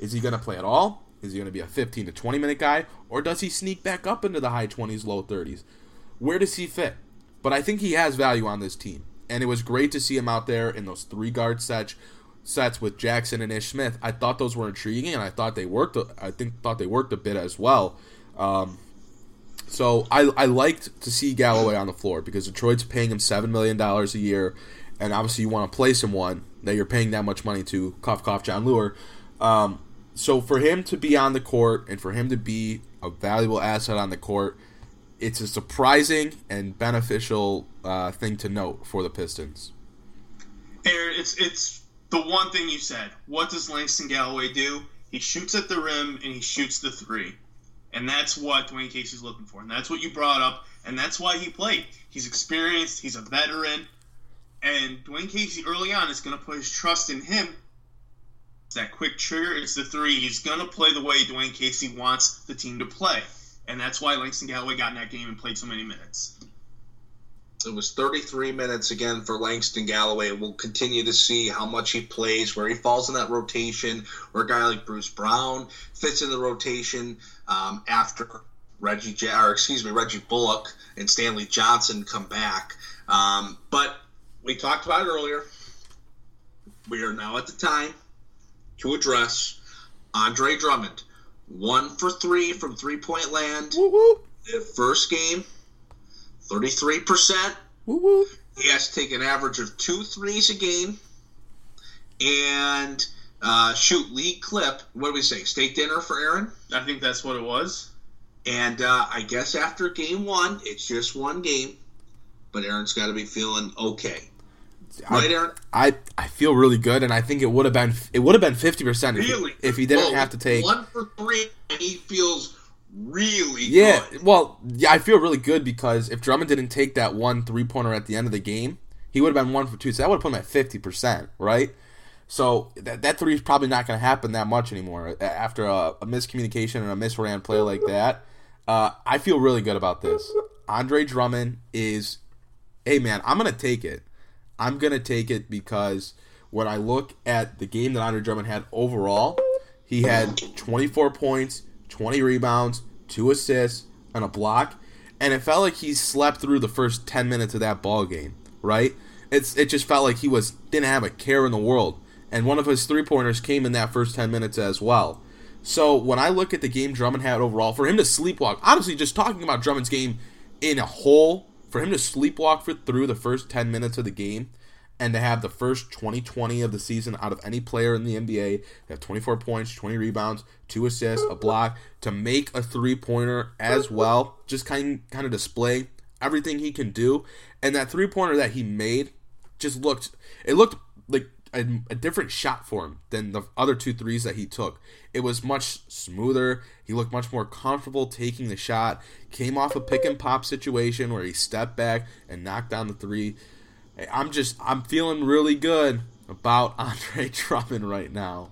Is 0.02 0.12
he 0.12 0.20
going 0.20 0.34
to 0.34 0.38
play 0.38 0.58
at 0.58 0.66
all? 0.66 1.04
Is 1.22 1.32
he 1.32 1.38
going 1.38 1.46
to 1.46 1.54
be 1.54 1.62
a 1.62 1.68
15 1.68 2.08
to 2.08 2.12
20 2.12 2.38
minute 2.38 2.60
guy, 2.60 2.86
or 3.08 3.22
does 3.22 3.40
he 3.40 3.48
sneak 3.48 3.82
back 3.82 4.06
up 4.06 4.26
into 4.26 4.42
the 4.42 4.50
high 4.50 4.68
20s, 4.68 5.06
low 5.06 5.24
30s? 5.24 5.64
Where 6.20 6.38
does 6.38 6.56
he 6.56 6.68
fit? 6.68 6.96
But 7.42 7.54
I 7.54 7.62
think 7.62 7.80
he 7.80 7.94
has 7.94 8.18
value 8.18 8.46
on 8.46 8.60
this 8.60 8.76
team, 8.76 9.06
and 9.30 9.44
it 9.44 9.48
was 9.48 9.62
great 9.62 9.92
to 9.92 10.00
see 10.00 10.18
him 10.18 10.30
out 10.30 10.48
there 10.48 10.70
in 10.70 10.86
those 10.86 11.04
three 11.04 11.32
guard 11.32 11.62
sets 11.62 11.96
sets 12.44 12.82
with 12.82 12.98
Jackson 12.98 13.42
and 13.42 13.52
Ish 13.52 13.68
Smith. 13.68 13.98
I 14.02 14.12
thought 14.12 14.40
those 14.40 14.56
were 14.56 14.68
intriguing, 14.68 15.14
and 15.14 15.22
I 15.22 15.30
thought 15.30 15.56
they 15.56 15.66
worked. 15.66 15.98
I 16.22 16.32
think 16.32 16.62
thought 16.62 16.78
they 16.78 16.88
worked 16.88 17.12
a 17.12 17.18
bit 17.18 17.36
as 17.36 17.60
well. 17.60 17.98
Um, 18.38 18.78
so 19.68 20.08
I, 20.10 20.32
I 20.38 20.46
liked 20.46 21.02
to 21.02 21.12
see 21.12 21.34
Galloway 21.34 21.76
on 21.76 21.88
the 21.88 21.94
floor 21.94 22.22
because 22.22 22.48
Detroit's 22.48 22.84
paying 22.84 23.12
him 23.12 23.20
seven 23.20 23.52
million 23.52 23.76
dollars 23.76 24.16
a 24.16 24.20
year, 24.20 24.56
and 25.00 25.14
obviously 25.14 25.44
you 25.44 25.50
want 25.50 25.72
to 25.72 25.76
play 25.76 25.94
someone 25.94 26.46
that 26.64 26.76
you're 26.76 26.86
paying 26.86 27.12
that 27.12 27.26
much 27.26 27.44
money 27.44 27.64
to. 27.64 27.96
Cough 28.02 28.24
cough, 28.24 28.44
Jon 28.44 28.66
Leuer. 28.66 28.96
Um, 29.42 29.80
so 30.16 30.42
for 30.42 30.60
him 30.60 30.84
to 30.86 30.98
be 30.98 31.16
on 31.16 31.34
the 31.34 31.42
court 31.42 31.88
and 31.90 32.02
for 32.02 32.14
him 32.14 32.30
to 32.30 32.38
be 32.38 32.82
a 33.04 33.10
valuable 33.10 33.62
asset 33.62 33.98
on 33.98 34.10
the 34.10 34.18
court, 34.18 34.58
it's 35.20 35.42
a 35.42 35.48
surprising 35.48 36.34
and 36.50 36.78
beneficial 36.78 37.68
uh, 37.84 38.12
thing 38.12 38.38
to 38.38 38.50
note 38.50 38.86
for 38.86 39.04
the 39.04 39.10
Pistons. 39.10 39.72
Aaron, 40.86 41.16
it's 41.18 41.40
it's 41.40 41.82
the 42.10 42.22
one 42.22 42.52
thing 42.52 42.70
you 42.70 42.80
said. 42.80 43.12
What 43.26 43.50
does 43.50 43.70
Langston 43.70 44.08
Galloway 44.08 44.54
do? 44.54 44.82
He 45.12 45.20
shoots 45.20 45.56
at 45.56 45.70
the 45.70 45.80
rim 45.80 46.20
and 46.24 46.34
he 46.34 46.42
shoots 46.42 46.80
the 46.80 46.92
three. 46.92 47.36
And 47.94 48.08
that's 48.08 48.38
what 48.38 48.68
Dwane 48.68 48.92
Casey's 48.92 49.24
looking 49.24 49.46
for. 49.46 49.62
And 49.62 49.72
that's 49.72 49.90
what 49.90 50.02
you 50.02 50.12
brought 50.12 50.42
up. 50.42 50.66
And 50.86 50.98
that's 50.98 51.20
why 51.20 51.38
he 51.38 51.50
played. 51.50 51.86
He's 52.10 52.28
experienced, 52.28 53.02
he's 53.02 53.16
a 53.16 53.22
veteran. 53.22 53.88
And 54.62 55.04
Dwane 55.06 55.30
Casey 55.30 55.64
early 55.66 55.94
on 55.94 56.10
is 56.10 56.22
going 56.22 56.38
to 56.38 56.44
put 56.44 56.58
his 56.58 56.72
trust 56.72 57.10
in 57.10 57.22
him. 57.22 57.48
It's 58.68 58.76
that 58.76 58.92
quick 58.92 59.18
trigger, 59.18 59.56
it's 59.56 59.76
the 59.76 59.86
three. 59.86 60.16
He's 60.20 60.40
going 60.40 60.60
to 60.60 60.68
play 60.68 60.94
the 60.94 61.02
way 61.02 61.18
Dwane 61.20 61.54
Casey 61.54 61.96
wants 61.96 62.44
the 62.46 62.56
team 62.56 62.80
to 62.80 62.86
play. 62.86 63.22
And 63.68 63.80
that's 63.80 64.00
why 64.00 64.16
Langston 64.16 64.48
Galloway 64.48 64.76
got 64.76 64.90
in 64.90 64.96
that 64.96 65.10
game 65.10 65.28
and 65.28 65.38
played 65.38 65.58
so 65.58 65.66
many 65.66 65.84
minutes. 65.84 66.38
It 67.66 67.74
was 67.74 67.92
33 67.92 68.52
minutes 68.52 68.92
again 68.92 69.22
for 69.22 69.38
Langston 69.38 69.86
Galloway. 69.86 70.32
We'll 70.32 70.54
continue 70.54 71.04
to 71.04 71.14
see 71.14 71.50
how 71.50 71.66
much 71.66 71.92
he 71.92 72.02
plays, 72.02 72.56
where 72.56 72.68
he 72.68 72.76
falls 72.76 73.10
in 73.10 73.16
that 73.16 73.30
rotation, 73.30 74.06
where 74.32 74.44
a 74.44 74.48
guy 74.48 74.66
like 74.68 74.86
Bruce 74.86 75.10
Brown 75.10 75.68
fits 75.94 76.22
in 76.22 76.30
the 76.30 76.38
rotation 76.38 77.18
um, 77.48 77.82
after 77.88 78.42
Reggie, 78.80 79.28
or 79.28 79.52
excuse 79.52 79.84
me, 79.84 79.92
Reggie 79.92 80.22
Bullock 80.30 80.74
and 80.96 81.10
Stanley 81.10 81.46
Johnson 81.46 82.04
come 82.04 82.26
back. 82.26 82.76
Um, 83.08 83.58
but 83.70 83.98
we 84.44 84.56
talked 84.56 84.86
about 84.86 85.02
it 85.02 85.10
earlier. 85.10 85.44
We 86.88 87.04
are 87.04 87.14
now 87.14 87.38
at 87.38 87.48
the 87.48 87.54
time 87.54 87.94
to 88.78 88.94
address 88.94 89.60
Andre 90.14 90.56
Drummond. 90.56 91.04
One 91.48 91.90
for 91.90 92.10
three 92.10 92.54
from 92.54 92.76
three 92.76 92.98
point 92.98 93.32
land. 93.32 93.74
Woo-woo. 93.76 94.20
The 94.52 94.62
first 94.62 95.10
game, 95.10 95.44
33%. 96.50 97.56
Woo-woo. 97.86 98.26
He 98.58 98.70
has 98.70 98.88
to 98.90 98.96
take 98.96 99.12
an 99.12 99.22
average 99.22 99.60
of 99.60 99.78
two 99.78 100.04
threes 100.04 100.50
a 100.50 100.56
game 100.56 100.98
and 102.20 103.06
uh, 103.42 103.74
shoot 103.74 104.12
league 104.12 104.42
clip. 104.42 104.82
What 104.94 105.10
do 105.10 105.14
we 105.14 105.22
say? 105.22 105.44
Steak 105.44 105.76
dinner 105.76 106.00
for 106.00 106.20
Aaron? 106.20 106.52
I 106.74 106.84
think 106.84 107.02
that's 107.02 107.24
what 107.24 107.36
it 107.36 107.44
was. 107.44 107.92
And 108.46 108.82
uh, 108.82 109.08
I 109.12 109.22
guess 109.22 109.56
after 109.56 109.90
game 109.90 110.26
one, 110.26 110.60
it's 110.64 110.88
just 110.88 111.16
one 111.16 111.42
game, 111.42 111.78
but 112.52 112.64
Aaron's 112.64 112.94
got 112.94 113.08
to 113.08 113.14
be 113.14 113.26
feeling 113.26 113.74
okay. 113.78 114.30
Aaron? 115.12 115.52
I 115.74 115.96
I 116.18 116.28
feel 116.28 116.54
really 116.56 116.78
good, 116.78 117.04
and 117.04 117.14
I 117.14 117.22
think 117.22 117.42
it 117.42 117.48
would 117.52 117.66
have 117.66 117.74
been 117.74 117.94
it 118.14 118.20
would 118.20 118.34
have 118.36 118.42
been 118.42 118.56
fifty 118.56 118.84
percent 118.84 119.18
if, 119.18 119.28
Really? 119.28 119.54
if 119.62 119.78
he 119.78 119.86
didn't 119.86 120.06
Well, 120.06 120.14
have 120.16 120.30
to 120.32 120.38
take. 120.38 120.64
one 120.66 120.86
for 120.86 121.10
three, 121.18 121.48
and 121.70 121.80
he 121.80 121.96
feels 121.96 122.56
really 122.96 123.64
Yeah, 123.66 124.04
good. 124.12 124.24
well, 124.24 124.60
yeah, 124.66 124.92
I 124.92 125.00
feel 125.00 125.20
really 125.20 125.38
good 125.38 125.64
because 125.64 126.10
if 126.10 126.22
Drummond 126.22 126.50
didn't 126.50 126.70
take 126.70 126.96
that 126.96 127.14
one 127.14 127.44
three 127.44 127.64
pointer 127.64 127.94
at 127.94 128.06
the 128.06 128.16
end 128.16 128.26
of 128.28 128.32
the 128.32 128.40
game, 128.40 128.80
he 129.12 129.22
would 129.22 129.36
have 129.36 129.46
been 129.46 129.54
one 129.54 129.68
for 129.68 129.78
two. 129.78 129.92
So 129.92 130.04
that 130.04 130.10
would 130.10 130.16
have 130.16 130.22
put 130.24 130.30
him 130.30 130.36
at 130.36 130.46
fifty 130.46 130.80
percent, 130.80 131.30
right? 131.38 131.74
So 132.28 132.72
that 132.76 133.02
that 133.04 133.18
three 133.18 133.34
is 133.34 133.42
probably 133.42 133.68
not 133.68 133.88
going 133.88 134.00
to 134.00 134.06
happen 134.06 134.32
that 134.34 134.48
much 134.48 134.72
anymore 134.72 135.16
after 135.22 135.64
a, 135.66 135.94
a 136.02 136.06
miscommunication 136.06 136.82
and 136.82 136.92
a 136.92 136.96
misran 137.08 137.44
play 137.44 137.60
like 137.60 137.82
that. 137.88 138.26
Uh, 138.68 138.92
I 139.06 139.18
feel 139.18 139.40
really 139.40 139.62
good 139.62 139.78
about 139.78 140.02
this. 140.02 140.30
Andre 140.68 141.06
Drummond 141.06 141.60
is, 141.72 142.18
hey 142.84 143.00
man, 143.00 143.22
I'm 143.24 143.38
gonna 143.38 143.54
take 143.54 143.86
it. 143.86 144.02
I'm 144.60 144.78
gonna 144.78 145.00
take 145.00 145.30
it 145.30 145.50
because 145.50 146.14
when 146.50 146.68
I 146.68 146.78
look 146.78 147.14
at 147.26 147.60
the 147.60 147.66
game 147.66 147.94
that 147.94 148.02
Andre 148.02 148.22
Drummond 148.22 148.48
had 148.48 148.66
overall, 148.72 149.40
he 149.86 150.04
had 150.04 150.38
24 150.56 151.12
points, 151.12 151.64
20 151.90 152.22
rebounds, 152.22 152.82
two 153.08 153.32
assists, 153.32 153.86
and 154.14 154.24
a 154.24 154.28
block, 154.28 154.76
and 155.20 155.34
it 155.34 155.42
felt 155.42 155.62
like 155.62 155.76
he 155.76 155.94
slept 155.94 156.42
through 156.42 156.60
the 156.60 156.68
first 156.68 157.08
10 157.08 157.30
minutes 157.30 157.54
of 157.54 157.60
that 157.60 157.82
ball 157.82 158.06
game. 158.06 158.36
Right? 158.62 158.94
It's 159.32 159.58
it 159.58 159.70
just 159.70 159.86
felt 159.86 160.04
like 160.04 160.18
he 160.18 160.28
was 160.28 160.52
didn't 160.52 160.86
have 160.88 161.04
a 161.04 161.10
care 161.10 161.46
in 161.46 161.52
the 161.52 161.58
world, 161.58 162.00
and 162.32 162.46
one 162.46 162.60
of 162.60 162.66
his 162.66 162.86
three 162.86 163.04
pointers 163.04 163.40
came 163.40 163.66
in 163.66 163.72
that 163.74 163.94
first 163.94 164.16
10 164.16 164.32
minutes 164.32 164.58
as 164.58 164.82
well. 164.82 165.22
So 165.64 165.96
when 165.96 166.18
I 166.18 166.30
look 166.30 166.54
at 166.54 166.62
the 166.62 166.70
game 166.70 166.94
Drummond 166.94 167.24
had 167.24 167.42
overall, 167.42 167.74
for 167.74 167.88
him 167.88 167.98
to 167.98 168.04
sleepwalk, 168.04 168.60
honestly, 168.64 168.96
just 168.96 169.16
talking 169.16 169.44
about 169.44 169.62
Drummond's 169.62 169.90
game 169.90 170.20
in 170.62 170.80
a 170.80 170.86
whole, 170.86 171.47
for 171.70 171.82
him 171.82 171.90
to 171.92 171.98
sleepwalk 171.98 172.64
for, 172.64 172.74
through 172.74 173.08
the 173.08 173.16
first 173.16 173.50
10 173.50 173.72
minutes 173.72 173.98
of 173.98 174.06
the 174.06 174.12
game 174.12 174.50
and 175.00 175.14
to 175.14 175.20
have 175.20 175.42
the 175.42 175.50
first 175.50 175.92
20-20 175.92 176.64
of 176.64 176.72
the 176.72 176.80
season 176.80 177.16
out 177.22 177.32
of 177.32 177.40
any 177.44 177.60
player 177.60 177.94
in 177.94 178.04
the 178.04 178.16
NBA, 178.16 178.64
have 178.90 179.00
24 179.00 179.38
points, 179.38 179.76
20 179.76 179.98
rebounds, 179.98 180.44
two 180.68 180.86
assists, 180.86 181.26
a 181.30 181.36
block, 181.36 181.78
to 182.02 182.12
make 182.12 182.56
a 182.56 182.64
three-pointer 182.64 183.52
as 183.60 183.92
well, 183.92 184.40
just 184.48 184.66
kind 184.66 185.08
kind 185.12 185.26
of 185.26 185.32
display 185.32 185.88
everything 186.22 186.60
he 186.60 186.72
can 186.72 186.92
do. 186.92 187.26
And 187.62 187.76
that 187.76 187.92
three-pointer 187.92 188.38
that 188.38 188.52
he 188.52 188.64
made 188.64 189.12
just 189.60 189.82
looked 189.82 190.12
it 190.46 190.56
looked 190.56 190.76
like 191.08 191.30
a, 191.54 191.66
a 191.90 191.96
different 191.96 192.32
shot 192.32 192.68
for 192.68 192.86
him 192.86 193.00
than 193.10 193.32
the 193.32 193.44
other 193.56 193.76
two 193.76 193.94
threes 193.94 194.24
that 194.24 194.36
he 194.36 194.46
took. 194.46 194.80
It 195.14 195.22
was 195.22 195.44
much 195.44 195.82
smoother. 195.88 196.62
He 196.84 196.94
looked 196.94 197.12
much 197.12 197.32
more 197.32 197.46
comfortable 197.46 198.08
taking 198.08 198.50
the 198.50 198.58
shot. 198.58 199.02
Came 199.32 199.58
off 199.58 199.76
a 199.76 199.82
pick 199.82 200.06
and 200.06 200.18
pop 200.18 200.46
situation 200.46 201.14
where 201.14 201.24
he 201.24 201.34
stepped 201.34 201.76
back 201.76 202.08
and 202.30 202.44
knocked 202.44 202.70
down 202.70 202.88
the 202.88 202.94
three. 202.94 203.36
I'm 204.12 204.32
just 204.32 204.56
I'm 204.62 204.84
feeling 204.84 205.24
really 205.24 205.56
good 205.56 206.02
about 206.30 206.76
Andre 206.80 207.30
Drummond 207.30 207.90
right 207.90 208.12
now. 208.12 208.52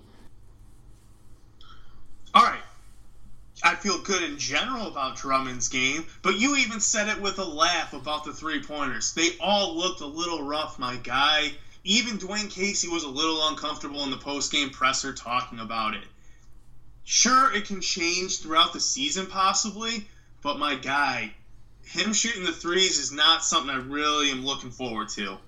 All 2.34 2.42
right. 2.42 2.60
I 3.62 3.74
feel 3.74 4.00
good 4.02 4.22
in 4.22 4.38
general 4.38 4.86
about 4.86 5.16
Drummond's 5.16 5.68
game, 5.68 6.04
but 6.22 6.38
you 6.38 6.56
even 6.56 6.78
said 6.78 7.08
it 7.08 7.20
with 7.20 7.38
a 7.38 7.44
laugh 7.44 7.94
about 7.94 8.24
the 8.24 8.32
three 8.32 8.62
pointers. 8.62 9.14
They 9.14 9.30
all 9.40 9.74
looked 9.76 10.02
a 10.02 10.06
little 10.06 10.42
rough, 10.42 10.78
my 10.78 10.96
guy. 10.96 11.52
Even 11.88 12.18
Dwane 12.18 12.50
Casey 12.50 12.88
was 12.88 13.04
a 13.04 13.08
little 13.08 13.46
uncomfortable 13.46 14.02
in 14.02 14.10
the 14.10 14.16
post 14.16 14.50
game 14.50 14.70
presser 14.70 15.12
talking 15.12 15.60
about 15.60 15.94
it. 15.94 16.02
Sure, 17.04 17.54
it 17.54 17.66
can 17.66 17.80
change 17.80 18.40
throughout 18.40 18.72
the 18.72 18.80
season, 18.80 19.26
possibly, 19.26 20.08
but 20.42 20.58
my 20.58 20.74
guy, 20.74 21.32
him 21.84 22.12
shooting 22.12 22.42
the 22.42 22.50
threes 22.50 22.98
is 22.98 23.12
not 23.12 23.44
something 23.44 23.70
I 23.70 23.78
really 23.78 24.32
am 24.32 24.44
looking 24.44 24.72
forward 24.72 25.10
to. 25.10 25.38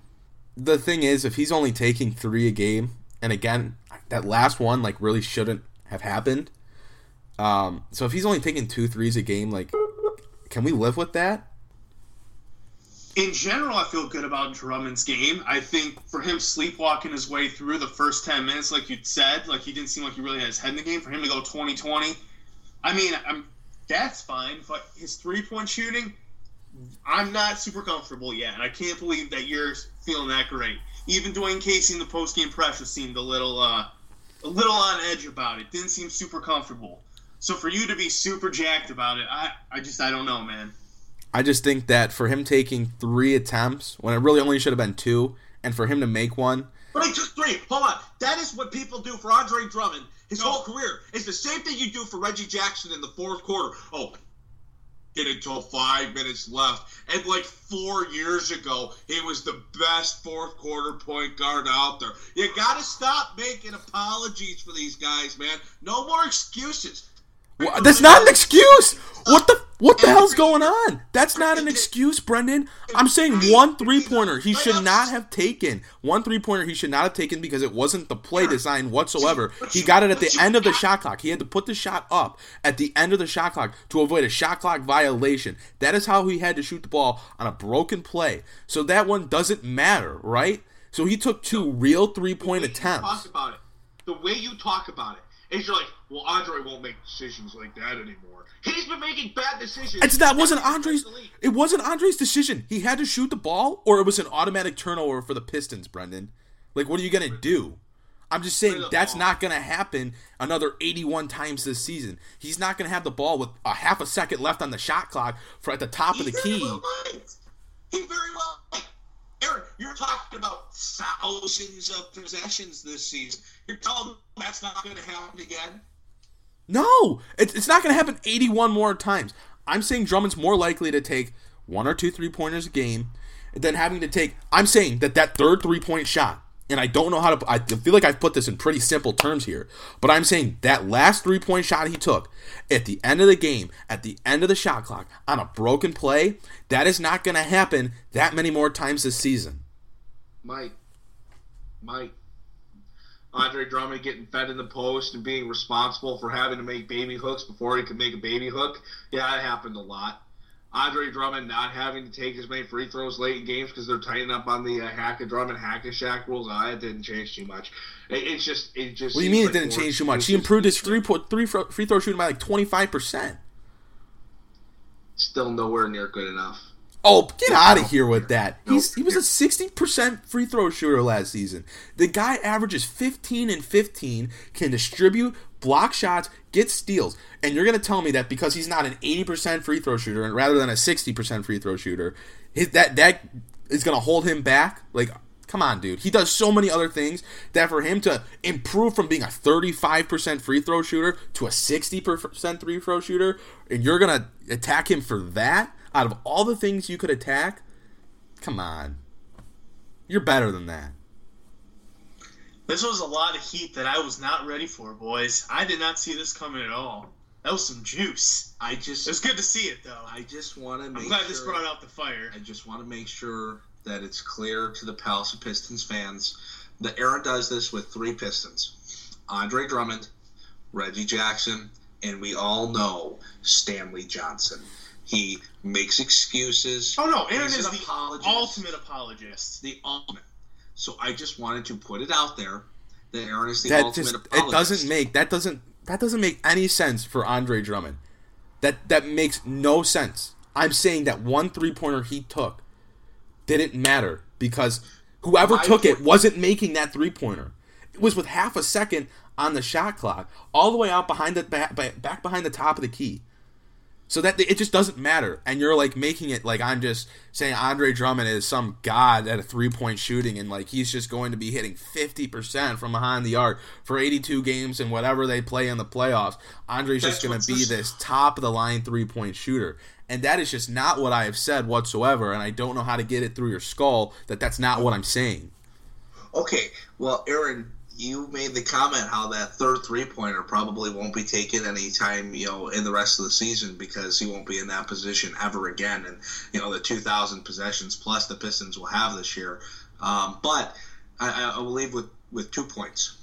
The 0.55 0.77
thing 0.77 1.03
is, 1.03 1.25
if 1.25 1.35
he's 1.35 1.51
only 1.51 1.73
taking 1.73 2.13
three 2.13 2.47
a 2.47 2.51
game, 2.51 2.91
and 3.21 3.33
again, 3.33 3.75
that 4.07 4.23
last 4.23 4.61
one 4.61 4.81
like 4.81 4.95
really 5.01 5.21
shouldn't 5.21 5.63
have 5.87 6.01
happened. 6.01 6.49
Um, 7.37 7.83
so 7.91 8.05
if 8.05 8.13
he's 8.13 8.25
only 8.25 8.39
taking 8.39 8.65
two 8.65 8.87
threes 8.87 9.17
a 9.17 9.21
game, 9.21 9.51
like, 9.51 9.73
can 10.49 10.63
we 10.63 10.71
live 10.71 10.95
with 10.95 11.11
that? 11.11 11.48
In 13.19 13.33
general, 13.33 13.75
I 13.75 13.83
feel 13.83 14.07
good 14.07 14.23
about 14.23 14.53
Drummond's 14.53 15.03
game. 15.03 15.43
I 15.45 15.59
think 15.59 16.01
for 16.07 16.21
him 16.21 16.39
sleepwalking 16.39 17.11
his 17.11 17.29
way 17.29 17.49
through 17.49 17.77
the 17.79 17.87
first 17.87 18.23
10 18.23 18.45
minutes, 18.45 18.71
like 18.71 18.89
you 18.89 18.97
said, 19.03 19.45
like 19.45 19.59
he 19.59 19.73
didn't 19.73 19.89
seem 19.89 20.05
like 20.05 20.13
he 20.13 20.21
really 20.21 20.39
had 20.39 20.47
his 20.47 20.57
head 20.57 20.69
in 20.69 20.77
the 20.77 20.83
game. 20.83 21.01
For 21.01 21.09
him 21.09 21.21
to 21.21 21.27
go 21.27 21.41
20 21.41 21.75
20, 21.75 22.15
I 22.81 22.93
mean, 22.93 23.13
I'm, 23.27 23.45
that's 23.89 24.21
fine, 24.21 24.59
but 24.69 24.87
his 24.95 25.17
three 25.17 25.41
point 25.41 25.67
shooting, 25.67 26.13
I'm 27.05 27.33
not 27.33 27.59
super 27.59 27.81
comfortable 27.81 28.33
yet. 28.33 28.53
And 28.53 28.63
I 28.63 28.69
can't 28.69 28.97
believe 28.97 29.31
that 29.31 29.47
you're 29.47 29.73
feeling 30.05 30.29
that 30.29 30.47
great. 30.47 30.77
Even 31.05 31.33
Dwane 31.33 31.59
Casey 31.59 31.95
in 31.95 31.99
the 31.99 32.05
post 32.05 32.37
game 32.37 32.49
pressure 32.49 32.85
seemed 32.85 33.17
a 33.17 33.21
little, 33.21 33.61
uh, 33.61 33.85
a 34.45 34.47
little 34.47 34.71
on 34.71 35.01
edge 35.11 35.25
about 35.25 35.59
it. 35.59 35.69
Didn't 35.71 35.89
seem 35.89 36.09
super 36.09 36.39
comfortable. 36.39 37.01
So 37.39 37.55
for 37.55 37.67
you 37.67 37.85
to 37.87 37.97
be 37.97 38.07
super 38.07 38.49
jacked 38.49 38.91
about 38.91 39.17
it, 39.17 39.27
I, 39.29 39.51
I 39.69 39.81
just, 39.81 39.99
I 39.99 40.09
don't 40.09 40.25
know, 40.25 40.41
man. 40.41 40.71
I 41.33 41.43
just 41.43 41.63
think 41.63 41.87
that 41.87 42.11
for 42.11 42.27
him 42.27 42.43
taking 42.43 42.87
three 42.99 43.35
attempts 43.35 43.97
when 43.99 44.13
it 44.13 44.17
really 44.17 44.41
only 44.41 44.59
should 44.59 44.71
have 44.73 44.77
been 44.77 44.95
two, 44.95 45.35
and 45.63 45.75
for 45.75 45.85
him 45.87 45.99
to 46.01 46.07
make 46.07 46.37
one, 46.37 46.67
But 46.93 47.05
he 47.05 47.13
took 47.13 47.29
three. 47.35 47.59
Hold 47.69 47.83
on. 47.83 47.99
That 48.19 48.39
is 48.39 48.55
what 48.55 48.71
people 48.71 48.99
do 48.99 49.11
for 49.17 49.31
Andre 49.31 49.67
Drummond 49.69 50.05
his 50.29 50.39
No. 50.39 50.45
whole 50.51 50.63
career. 50.63 51.01
It's 51.13 51.25
the 51.25 51.33
same 51.33 51.61
thing 51.61 51.77
you 51.77 51.91
do 51.91 52.03
for 52.05 52.19
Reggie 52.19 52.45
Jackson 52.45 52.91
in 52.91 53.01
the 53.01 53.09
fourth 53.09 53.43
quarter. 53.43 53.75
Oh, 53.93 54.13
get 55.15 55.27
until 55.27 55.61
five 55.61 56.13
minutes 56.13 56.47
left. 56.49 56.93
And 57.13 57.25
like 57.25 57.43
four 57.43 58.07
years 58.07 58.51
ago, 58.51 58.93
he 59.07 59.19
was 59.21 59.43
the 59.43 59.61
best 59.79 60.23
fourth 60.23 60.55
quarter 60.57 60.93
point 60.93 61.35
guard 61.37 61.67
out 61.69 61.99
there. 61.99 62.11
You 62.35 62.53
got 62.55 62.77
to 62.77 62.83
stop 62.83 63.37
making 63.37 63.73
apologies 63.73 64.61
for 64.61 64.71
these 64.71 64.95
guys, 64.95 65.37
man. 65.37 65.57
No 65.81 66.05
more 66.07 66.25
excuses. 66.25 67.05
Wha- 67.59 67.79
that's 67.81 68.01
not 68.01 68.21
an 68.21 68.27
excuse. 68.27 68.93
What 69.25 69.45
the 69.47 69.61
what 69.79 69.97
the 69.97 70.07
hell's 70.07 70.33
going 70.33 70.61
on? 70.61 71.01
That's 71.13 71.37
not 71.37 71.57
an 71.57 71.67
excuse, 71.67 72.19
Brendan. 72.19 72.69
I'm 72.93 73.07
saying 73.07 73.33
one 73.51 73.77
three 73.77 74.03
pointer 74.03 74.39
he 74.39 74.53
should 74.53 74.83
not 74.83 75.09
have 75.09 75.29
taken. 75.29 75.81
One 76.01 76.21
three 76.21 76.39
pointer 76.39 76.65
he 76.65 76.73
should 76.73 76.91
not 76.91 77.03
have 77.03 77.13
taken 77.13 77.39
because 77.39 77.61
it 77.61 77.73
wasn't 77.73 78.09
the 78.09 78.15
play 78.15 78.45
design 78.45 78.91
whatsoever. 78.91 79.53
He 79.71 79.81
got 79.81 80.03
it 80.03 80.11
at 80.11 80.19
the 80.19 80.35
end 80.39 80.55
of 80.55 80.63
the 80.63 80.73
shot 80.73 81.01
clock. 81.01 81.21
He 81.21 81.29
had 81.29 81.39
to 81.39 81.45
put 81.45 81.65
the 81.65 81.73
shot 81.73 82.07
up 82.11 82.37
at 82.63 82.77
the 82.77 82.91
end 82.95 83.13
of 83.13 83.19
the 83.19 83.27
shot 83.27 83.53
clock 83.53 83.73
to 83.89 84.01
avoid 84.01 84.25
a 84.25 84.29
shot 84.29 84.59
clock 84.59 84.81
violation. 84.81 85.55
That 85.79 85.95
is 85.95 86.05
how 86.05 86.27
he 86.27 86.39
had 86.39 86.57
to 86.57 86.63
shoot 86.63 86.83
the 86.83 86.89
ball 86.89 87.21
on 87.39 87.47
a 87.47 87.51
broken 87.51 88.01
play. 88.01 88.43
So 88.67 88.83
that 88.83 89.07
one 89.07 89.27
doesn't 89.27 89.63
matter, 89.63 90.19
right? 90.21 90.61
So 90.91 91.05
he 91.05 91.15
took 91.15 91.41
two 91.41 91.71
real 91.71 92.07
three 92.07 92.35
point 92.35 92.65
attempts. 92.65 93.07
Talk 93.07 93.25
about 93.25 93.53
it. 93.53 93.59
The 94.05 94.13
way 94.13 94.33
you 94.33 94.57
talk 94.57 94.87
about 94.87 95.17
it. 95.17 95.23
And 95.51 95.65
you're 95.65 95.75
like, 95.75 95.87
well, 96.09 96.23
Andre 96.27 96.61
won't 96.63 96.83
make 96.83 96.95
decisions 97.03 97.55
like 97.55 97.73
that 97.75 97.93
anymore. 97.95 98.45
He's 98.63 98.85
been 98.85 98.99
making 98.99 99.33
bad 99.35 99.59
decisions. 99.59 100.03
It's 100.03 100.17
that 100.17 100.35
wasn't 100.35 100.63
Andre's. 100.65 101.05
It 101.41 101.49
wasn't 101.49 101.83
Andre's 101.83 102.17
decision. 102.17 102.65
He 102.69 102.81
had 102.81 102.97
to 102.99 103.05
shoot 103.05 103.29
the 103.31 103.35
ball, 103.35 103.81
or 103.85 103.99
it 103.99 104.05
was 104.05 104.19
an 104.19 104.27
automatic 104.27 104.75
turnover 104.77 105.21
for 105.23 105.33
the 105.33 105.41
Pistons. 105.41 105.87
Brendan, 105.87 106.31
like, 106.75 106.87
what 106.87 106.99
are 106.99 107.03
you 107.03 107.09
gonna 107.09 107.29
do? 107.35 107.77
I'm 108.31 108.43
just 108.43 108.57
saying 108.59 108.73
Rid 108.73 108.83
of 108.83 108.91
the 108.91 108.95
that's 108.95 109.13
ball. 109.13 109.19
not 109.21 109.39
gonna 109.39 109.59
happen 109.59 110.13
another 110.39 110.73
81 110.81 111.27
times 111.29 111.63
this 111.63 111.83
season. 111.83 112.19
He's 112.37 112.59
not 112.59 112.77
gonna 112.77 112.91
have 112.91 113.03
the 113.03 113.09
ball 113.09 113.39
with 113.39 113.49
a 113.65 113.73
half 113.73 114.01
a 114.01 114.05
second 114.05 114.39
left 114.41 114.61
on 114.61 114.69
the 114.69 114.77
shot 114.77 115.09
clock 115.09 115.35
for 115.61 115.73
at 115.73 115.79
the 115.79 115.87
top 115.87 116.15
He 116.17 116.21
of 116.21 116.25
the 116.27 116.39
key. 116.43 116.61
well. 116.61 116.83
He 117.91 117.97
very 118.05 118.29
well 118.35 118.59
might. 118.71 118.85
Aaron, 119.43 119.61
you're 119.77 119.93
talking 119.95 120.37
about 120.37 120.73
thousands 120.75 121.89
of 121.89 122.13
possessions 122.13 122.83
this 122.83 123.05
season. 123.07 123.41
You're 123.67 123.77
telling 123.77 124.09
me 124.09 124.15
that's 124.37 124.61
not 124.61 124.83
going 124.83 124.95
to 124.95 125.09
happen 125.09 125.39
again? 125.39 125.81
No, 126.67 127.21
it's, 127.37 127.55
it's 127.55 127.67
not 127.67 127.81
going 127.81 127.93
to 127.93 127.97
happen 127.97 128.19
81 128.25 128.71
more 128.71 128.93
times. 128.93 129.33
I'm 129.65 129.81
saying 129.81 130.05
Drummond's 130.05 130.37
more 130.37 130.55
likely 130.55 130.91
to 130.91 131.01
take 131.01 131.33
one 131.65 131.87
or 131.87 131.93
two 131.93 132.11
three 132.11 132.29
pointers 132.29 132.67
a 132.67 132.69
game 132.69 133.11
than 133.53 133.75
having 133.75 134.01
to 134.01 134.07
take. 134.07 134.35
I'm 134.51 134.65
saying 134.65 134.99
that 134.99 135.15
that 135.15 135.35
third 135.35 135.61
three 135.61 135.79
point 135.79 136.07
shot, 136.07 136.43
and 136.69 136.79
I 136.79 136.87
don't 136.87 137.11
know 137.11 137.21
how 137.21 137.35
to. 137.35 137.49
I 137.49 137.59
feel 137.59 137.93
like 137.93 138.05
I've 138.05 138.19
put 138.19 138.33
this 138.33 138.47
in 138.47 138.57
pretty 138.57 138.79
simple 138.79 139.13
terms 139.13 139.45
here, 139.45 139.67
but 140.01 140.11
I'm 140.11 140.23
saying 140.23 140.57
that 140.61 140.87
last 140.87 141.23
three 141.23 141.39
point 141.39 141.65
shot 141.65 141.87
he 141.87 141.95
took 141.95 142.29
at 142.69 142.85
the 142.85 142.99
end 143.03 143.21
of 143.21 143.27
the 143.27 143.35
game, 143.35 143.71
at 143.89 144.03
the 144.03 144.17
end 144.25 144.43
of 144.43 144.49
the 144.49 144.55
shot 144.55 144.85
clock, 144.85 145.07
on 145.27 145.39
a 145.39 145.45
broken 145.45 145.93
play, 145.93 146.37
that 146.69 146.87
is 146.87 146.99
not 146.99 147.23
going 147.23 147.35
to 147.35 147.43
happen 147.43 147.93
that 148.11 148.33
many 148.33 148.51
more 148.51 148.69
times 148.69 149.03
this 149.03 149.15
season. 149.15 149.61
Mike. 150.43 150.71
Mike. 151.81 152.11
Andre 153.31 153.65
Drummond 153.69 154.01
getting 154.01 154.25
fed 154.25 154.49
in 154.49 154.57
the 154.57 154.65
post 154.65 155.13
and 155.13 155.23
being 155.23 155.47
responsible 155.47 156.17
for 156.17 156.29
having 156.29 156.57
to 156.57 156.63
make 156.63 156.87
baby 156.87 157.15
hooks 157.15 157.43
before 157.43 157.77
he 157.77 157.83
could 157.83 157.97
make 157.97 158.13
a 158.13 158.17
baby 158.17 158.49
hook. 158.49 158.81
Yeah, 159.11 159.19
that 159.19 159.43
happened 159.43 159.75
a 159.75 159.81
lot. 159.81 160.23
Andre 160.71 161.09
Drummond 161.11 161.47
not 161.47 161.71
having 161.71 162.05
to 162.05 162.11
take 162.11 162.37
as 162.37 162.47
many 162.47 162.63
free 162.63 162.87
throws 162.87 163.17
late 163.17 163.37
in 163.37 163.45
games 163.45 163.69
because 163.71 163.87
they're 163.87 163.99
tightening 163.99 164.29
up 164.29 164.45
on 164.45 164.63
the 164.63 164.81
uh, 164.81 164.87
hack 164.87 165.19
a 165.19 165.25
Drummond 165.25 165.57
hack 165.57 165.85
a 165.85 165.87
Shaq 165.87 166.27
rules. 166.27 166.47
Uh, 166.47 166.71
it 166.73 166.79
didn't 166.79 167.03
change 167.03 167.35
too 167.35 167.45
much. 167.45 167.71
It, 168.09 168.17
it's 168.17 168.45
just 168.45 168.77
it 168.77 168.93
just. 168.93 169.15
What 169.15 169.21
do 169.21 169.25
you 169.25 169.31
mean 169.31 169.45
like 169.47 169.55
it 169.55 169.59
didn't 169.59 169.73
change 169.73 169.97
too 169.97 170.05
much? 170.05 170.27
He 170.27 170.35
improved 170.35 170.65
his 170.65 170.79
three 170.79 171.01
po- 171.01 171.23
three 171.23 171.47
free 171.47 171.85
throw 171.85 171.99
shooting 171.99 172.19
by 172.19 172.27
like 172.27 172.39
25 172.39 172.91
percent. 172.91 173.37
Still 175.15 175.49
nowhere 175.49 175.87
near 175.87 176.07
good 176.07 176.27
enough. 176.27 176.59
Oh, 177.03 177.29
get 177.37 177.51
out 177.51 177.79
of 177.79 177.89
here 177.89 178.05
with 178.05 178.27
that. 178.27 178.59
He's 178.67 178.93
he 178.93 179.03
was 179.03 179.15
a 179.15 179.19
60% 179.19 180.25
free 180.25 180.45
throw 180.45 180.69
shooter 180.69 181.01
last 181.01 181.31
season. 181.31 181.63
The 181.95 182.07
guy 182.07 182.35
averages 182.37 182.83
15 182.83 183.49
and 183.49 183.63
15, 183.63 184.29
can 184.53 184.71
distribute, 184.71 185.33
block 185.61 185.93
shots, 185.93 186.29
get 186.51 186.69
steals. 186.69 187.17
And 187.41 187.53
you're 187.53 187.63
going 187.63 187.77
to 187.77 187.83
tell 187.83 188.01
me 188.01 188.11
that 188.11 188.27
because 188.27 188.53
he's 188.53 188.67
not 188.67 188.85
an 188.85 188.95
80% 188.95 189.63
free 189.63 189.79
throw 189.79 189.95
shooter 189.95 190.23
and 190.23 190.35
rather 190.35 190.57
than 190.57 190.69
a 190.69 190.73
60% 190.73 191.45
free 191.45 191.59
throw 191.59 191.77
shooter, 191.77 192.15
his, 192.51 192.69
that 192.71 192.97
that 192.97 193.21
is 193.69 193.83
going 193.83 193.95
to 193.95 194.01
hold 194.01 194.27
him 194.27 194.41
back? 194.41 194.81
Like 194.91 195.11
come 195.47 195.61
on, 195.63 195.79
dude. 195.79 195.99
He 195.99 196.11
does 196.11 196.29
so 196.29 196.51
many 196.51 196.69
other 196.69 196.87
things 196.87 197.23
that 197.53 197.69
for 197.69 197.81
him 197.81 198.01
to 198.01 198.21
improve 198.43 198.93
from 198.93 199.07
being 199.07 199.23
a 199.23 199.27
35% 199.27 200.41
free 200.41 200.61
throw 200.61 200.81
shooter 200.83 201.17
to 201.33 201.47
a 201.47 201.49
60% 201.49 202.61
free 202.61 202.79
throw 202.79 202.99
shooter 202.99 203.39
and 203.69 203.83
you're 203.83 203.99
going 203.99 204.21
to 204.21 204.53
attack 204.53 204.91
him 204.91 205.01
for 205.01 205.19
that? 205.19 205.75
Out 205.93 206.05
of 206.05 206.17
all 206.23 206.43
the 206.43 206.55
things 206.55 206.89
you 206.89 206.97
could 206.97 207.09
attack, 207.09 207.61
come 208.41 208.59
on. 208.59 208.97
You're 210.07 210.21
better 210.21 210.51
than 210.51 210.65
that. 210.67 210.91
This 212.67 212.83
was 212.83 212.99
a 212.99 213.05
lot 213.05 213.35
of 213.35 213.41
heat 213.41 213.73
that 213.75 213.87
I 213.87 213.97
was 213.99 214.21
not 214.21 214.45
ready 214.45 214.67
for, 214.67 214.93
boys. 214.93 215.47
I 215.49 215.65
did 215.65 215.79
not 215.79 215.97
see 215.97 216.13
this 216.13 216.33
coming 216.33 216.61
at 216.61 216.71
all. 216.71 217.09
That 217.43 217.51
was 217.53 217.65
some 217.65 217.83
juice. 217.83 218.53
I 218.59 218.75
just 218.75 219.07
It's 219.07 219.19
good 219.19 219.37
to 219.37 219.43
see 219.43 219.69
it, 219.69 219.79
though. 219.83 220.03
I 220.05 220.21
just 220.21 220.57
want 220.57 220.83
to 220.83 220.89
make 220.89 221.03
I'm 221.03 221.07
glad 221.07 221.19
sure, 221.21 221.27
this 221.29 221.39
brought 221.41 221.65
out 221.65 221.81
the 221.81 221.87
fire. 221.87 222.31
I 222.35 222.39
just 222.39 222.67
want 222.67 222.81
to 222.81 222.85
make 222.85 223.07
sure 223.07 223.61
that 223.85 224.03
it's 224.03 224.21
clear 224.21 224.69
to 224.71 224.85
the 224.85 224.93
Palace 224.93 225.33
of 225.33 225.41
Pistons 225.41 225.83
fans 225.83 226.37
that 226.81 226.99
Aaron 226.99 227.23
does 227.23 227.49
this 227.49 227.71
with 227.73 227.87
three 227.87 228.13
Pistons: 228.13 229.17
Andre 229.29 229.67
Drummond, 229.67 230.09
Reggie 230.73 231.05
Jackson, 231.05 231.69
and 232.03 232.21
we 232.21 232.35
all 232.35 232.67
know 232.67 233.19
Stanley 233.41 234.03
Johnson. 234.03 234.59
He 235.09 235.39
makes 235.63 235.99
excuses. 235.99 236.95
Oh 236.99 237.07
no, 237.09 237.25
Aaron 237.35 237.47
He's 237.47 237.57
is 237.57 237.65
an 237.65 237.71
the 237.71 237.79
apologist. 237.81 238.27
ultimate 238.29 238.73
apologist. 238.75 239.61
the 239.63 239.79
ultimate. 239.83 240.21
So 240.75 240.95
I 241.01 241.13
just 241.13 241.39
wanted 241.39 241.65
to 241.65 241.75
put 241.75 242.01
it 242.01 242.11
out 242.13 242.37
there 242.37 242.61
that 243.11 243.23
Aaron 243.27 243.49
is 243.49 243.63
the 243.63 243.69
That 243.69 243.85
ultimate 243.85 244.03
just 244.11 244.15
apologist. 244.27 244.47
it 244.47 244.51
doesn't 244.55 244.87
make 244.89 245.13
that 245.13 245.29
doesn't 245.31 245.61
that 245.85 245.99
doesn't 245.99 246.21
make 246.21 246.39
any 246.43 246.67
sense 246.67 247.05
for 247.05 247.25
Andre 247.25 247.59
Drummond. 247.63 247.97
That 248.61 248.87
that 248.89 249.07
makes 249.07 249.43
no 249.45 249.81
sense. 249.81 250.35
I'm 250.55 250.73
saying 250.73 251.05
that 251.05 251.21
one 251.21 251.49
three 251.49 251.73
pointer 251.73 252.03
he 252.03 252.21
took 252.21 252.61
didn't 253.47 253.73
matter 253.73 254.21
because 254.37 254.79
whoever 255.21 255.55
My 255.55 255.63
took 255.63 255.85
it 255.85 256.01
wasn't 256.01 256.37
making 256.37 256.73
that 256.73 256.93
three 256.93 257.09
pointer. 257.09 257.51
It 257.95 257.99
was 257.99 258.15
with 258.15 258.27
half 258.27 258.55
a 258.55 258.61
second 258.61 259.07
on 259.39 259.55
the 259.55 259.61
shot 259.63 259.97
clock, 259.97 260.29
all 260.53 260.69
the 260.69 260.77
way 260.77 260.91
out 260.91 261.07
behind 261.07 261.35
the 261.35 261.41
back, 261.43 261.73
back 261.75 262.21
behind 262.21 262.45
the 262.45 262.49
top 262.51 262.77
of 262.77 262.83
the 262.83 262.87
key. 262.87 263.23
So 264.11 264.21
that 264.21 264.39
it 264.39 264.57
just 264.57 264.71
doesn't 264.71 264.97
matter, 264.97 265.39
and 265.45 265.59
you're 265.59 265.75
like 265.75 265.95
making 265.95 266.31
it 266.31 266.43
like 266.43 266.61
I'm 266.61 266.81
just 266.81 267.07
saying 267.31 267.53
Andre 267.53 267.93
Drummond 267.93 268.27
is 268.27 268.43
some 268.43 268.77
god 268.81 269.27
at 269.27 269.37
a 269.37 269.43
three 269.43 269.69
point 269.69 269.99
shooting, 269.99 270.39
and 270.39 270.49
like 270.49 270.69
he's 270.69 270.91
just 270.91 271.11
going 271.11 271.29
to 271.31 271.37
be 271.37 271.51
hitting 271.51 271.75
fifty 271.75 272.25
percent 272.27 272.79
from 272.79 272.91
behind 272.91 273.23
the 273.23 273.35
arc 273.35 273.59
for 273.83 273.99
82 273.99 274.41
games 274.41 274.79
and 274.79 274.89
whatever 274.89 275.27
they 275.27 275.41
play 275.43 275.67
in 275.67 275.77
the 275.77 275.85
playoffs. 275.85 276.37
Andre's 276.67 277.03
just 277.03 277.21
going 277.23 277.39
to 277.39 277.45
be 277.47 277.53
this- 277.53 277.69
this 277.69 277.93
top 277.99 278.39
of 278.39 278.41
the 278.41 278.49
line 278.51 278.81
three 278.81 279.05
point 279.05 279.35
shooter, 279.35 279.77
and 280.09 280.23
that 280.23 280.39
is 280.39 280.49
just 280.49 280.71
not 280.71 280.99
what 280.99 281.13
I 281.13 281.25
have 281.25 281.37
said 281.37 281.67
whatsoever, 281.67 282.33
and 282.33 282.41
I 282.41 282.49
don't 282.49 282.73
know 282.73 282.81
how 282.83 282.97
to 282.97 283.03
get 283.03 283.21
it 283.21 283.35
through 283.35 283.51
your 283.51 283.59
skull 283.59 284.13
that 284.25 284.39
that's 284.39 284.57
not 284.57 284.81
what 284.81 284.93
I'm 284.95 285.03
saying. 285.03 285.51
Okay, 286.33 286.71
well, 286.97 287.23
Aaron, 287.27 287.71
you 287.99 288.27
made 288.27 288.53
the 288.55 288.61
comment 288.61 289.05
how 289.09 289.27
that 289.27 289.53
third 289.55 289.79
three 289.85 290.05
pointer 290.05 290.41
probably 290.41 290.89
won't 290.89 291.13
be 291.13 291.23
taken 291.23 291.65
anytime 291.65 292.33
you 292.33 292.45
know 292.45 292.69
in 292.69 292.85
the 292.85 292.91
rest 292.91 293.19
of 293.19 293.25
the 293.25 293.31
season 293.31 293.75
because 293.75 294.17
he 294.17 294.25
won't 294.25 294.47
be 294.47 294.57
in 294.57 294.67
that 294.67 294.87
position 294.87 295.35
ever 295.41 295.67
again, 295.67 296.05
and 296.05 296.17
you 296.53 296.61
know 296.61 296.71
the 296.71 296.79
2,000 296.79 297.43
possessions 297.43 297.97
plus 297.97 298.27
the 298.27 298.35
Pistons 298.35 298.77
will 298.77 298.85
have 298.85 299.17
this 299.17 299.35
year. 299.35 299.59
Um, 299.99 300.37
but 300.41 300.73
I, 301.19 301.51
I 301.55 301.59
will 301.59 301.73
leave 301.73 301.93
with 301.93 302.09
with 302.31 302.51
two 302.51 302.63
points. 302.63 303.17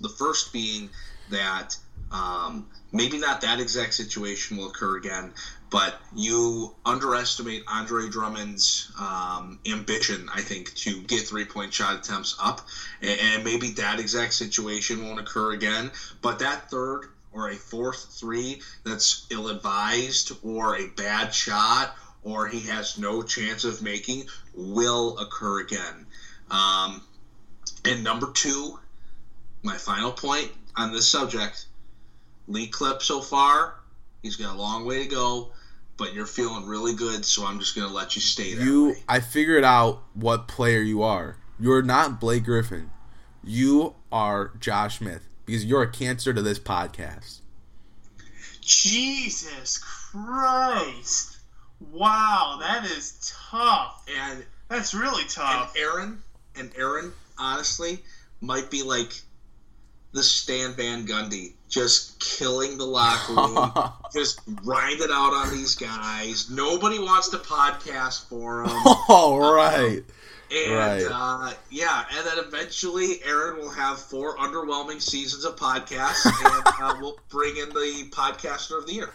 The 0.00 0.08
first 0.08 0.54
being 0.54 0.88
that 1.28 1.76
um, 2.10 2.66
maybe 2.92 3.18
not 3.18 3.42
that 3.42 3.60
exact 3.60 3.92
situation 3.92 4.56
will 4.56 4.70
occur 4.70 4.96
again, 4.96 5.32
but 5.72 5.98
you 6.14 6.74
underestimate 6.84 7.64
Andre 7.66 8.06
Drummond's 8.10 8.92
um, 9.00 9.58
ambition, 9.66 10.28
I 10.32 10.42
think, 10.42 10.74
to 10.74 11.00
get 11.00 11.26
three 11.26 11.46
point 11.46 11.72
shot 11.72 11.94
attempts 11.94 12.36
up. 12.38 12.60
And, 13.00 13.42
maybe 13.42 13.70
that 13.70 13.98
exact 13.98 14.34
situation 14.34 15.02
won't 15.02 15.18
occur 15.18 15.52
again. 15.52 15.90
But 16.20 16.40
that 16.40 16.70
third 16.70 17.08
or 17.32 17.48
a 17.48 17.54
fourth 17.54 18.08
three 18.10 18.60
that's 18.84 19.26
ill 19.30 19.48
advised 19.48 20.32
or 20.42 20.76
a 20.76 20.88
bad 20.88 21.32
shot 21.32 21.96
or 22.22 22.46
he 22.46 22.60
has 22.60 22.98
no 22.98 23.22
chance 23.22 23.64
of 23.64 23.82
making 23.82 24.26
will 24.54 25.18
occur 25.18 25.60
again. 25.60 26.06
Um, 26.50 27.02
and 27.86 28.04
number 28.04 28.30
two, 28.32 28.78
my 29.62 29.76
final 29.78 30.12
point 30.12 30.52
on 30.76 30.92
this 30.92 31.08
subject 31.08 31.64
Lee 32.46 32.66
Clip 32.66 33.02
so 33.02 33.22
far, 33.22 33.74
he's 34.22 34.36
got 34.36 34.54
a 34.54 34.58
long 34.58 34.84
way 34.84 35.02
to 35.02 35.08
go, 35.08 35.50
but 35.96 36.14
you're 36.14 36.26
feeling 36.26 36.66
really 36.66 36.94
good, 36.94 37.24
so 37.24 37.44
I'm 37.46 37.58
just 37.58 37.74
going 37.74 37.86
to 37.88 37.94
let 37.94 38.14
you 38.16 38.20
stay 38.22 38.54
that 38.54 38.64
You, 38.64 38.88
way. 38.88 39.02
I 39.08 39.20
figured 39.20 39.64
out 39.64 40.02
what 40.14 40.48
player 40.48 40.80
you 40.80 41.02
are. 41.02 41.36
You're 41.60 41.82
not 41.82 42.20
Blake 42.20 42.44
Griffin. 42.44 42.90
You 43.44 43.94
are 44.10 44.52
Josh 44.58 44.98
Smith 44.98 45.28
because 45.46 45.64
you're 45.64 45.82
a 45.82 45.90
cancer 45.90 46.32
to 46.32 46.42
this 46.42 46.58
podcast. 46.58 47.40
Jesus 48.60 49.78
Christ! 49.78 51.38
Wow, 51.92 52.58
that 52.60 52.84
is 52.84 53.34
tough. 53.50 54.04
And, 54.22 54.44
That's 54.68 54.94
really 54.94 55.24
tough. 55.24 55.74
and. 55.76 55.84
Aaron, 55.84 56.22
and 56.56 56.70
Aaron, 56.76 57.12
honestly, 57.38 57.98
might 58.40 58.70
be 58.70 58.82
like 58.82 59.12
the 60.12 60.22
Stan 60.22 60.74
Van 60.74 61.06
Gundy, 61.06 61.52
just 61.68 62.18
killing 62.20 62.76
the 62.78 62.84
locker 62.84 63.34
room, 63.34 63.72
just 64.12 64.40
grinding 64.56 65.08
out 65.10 65.32
on 65.32 65.50
these 65.50 65.74
guys. 65.74 66.50
Nobody 66.50 66.98
wants 66.98 67.28
to 67.30 67.38
podcast 67.38 68.28
for 68.28 68.64
him. 68.64 68.70
All 69.08 69.40
right. 69.54 70.02
And 70.54 70.72
Right. 70.74 71.06
uh, 71.10 71.54
yeah, 71.70 72.04
and 72.14 72.26
then 72.26 72.44
eventually 72.44 73.22
Aaron 73.24 73.56
will 73.58 73.70
have 73.70 73.98
four 73.98 74.36
underwhelming 74.36 75.00
seasons 75.00 75.46
of 75.46 75.56
podcasts, 75.56 76.26
and 76.26 76.64
uh, 76.78 76.94
we'll 77.00 77.18
bring 77.30 77.56
in 77.56 77.70
the 77.70 78.06
podcaster 78.10 78.76
of 78.78 78.86
the 78.86 78.92
year. 78.92 79.10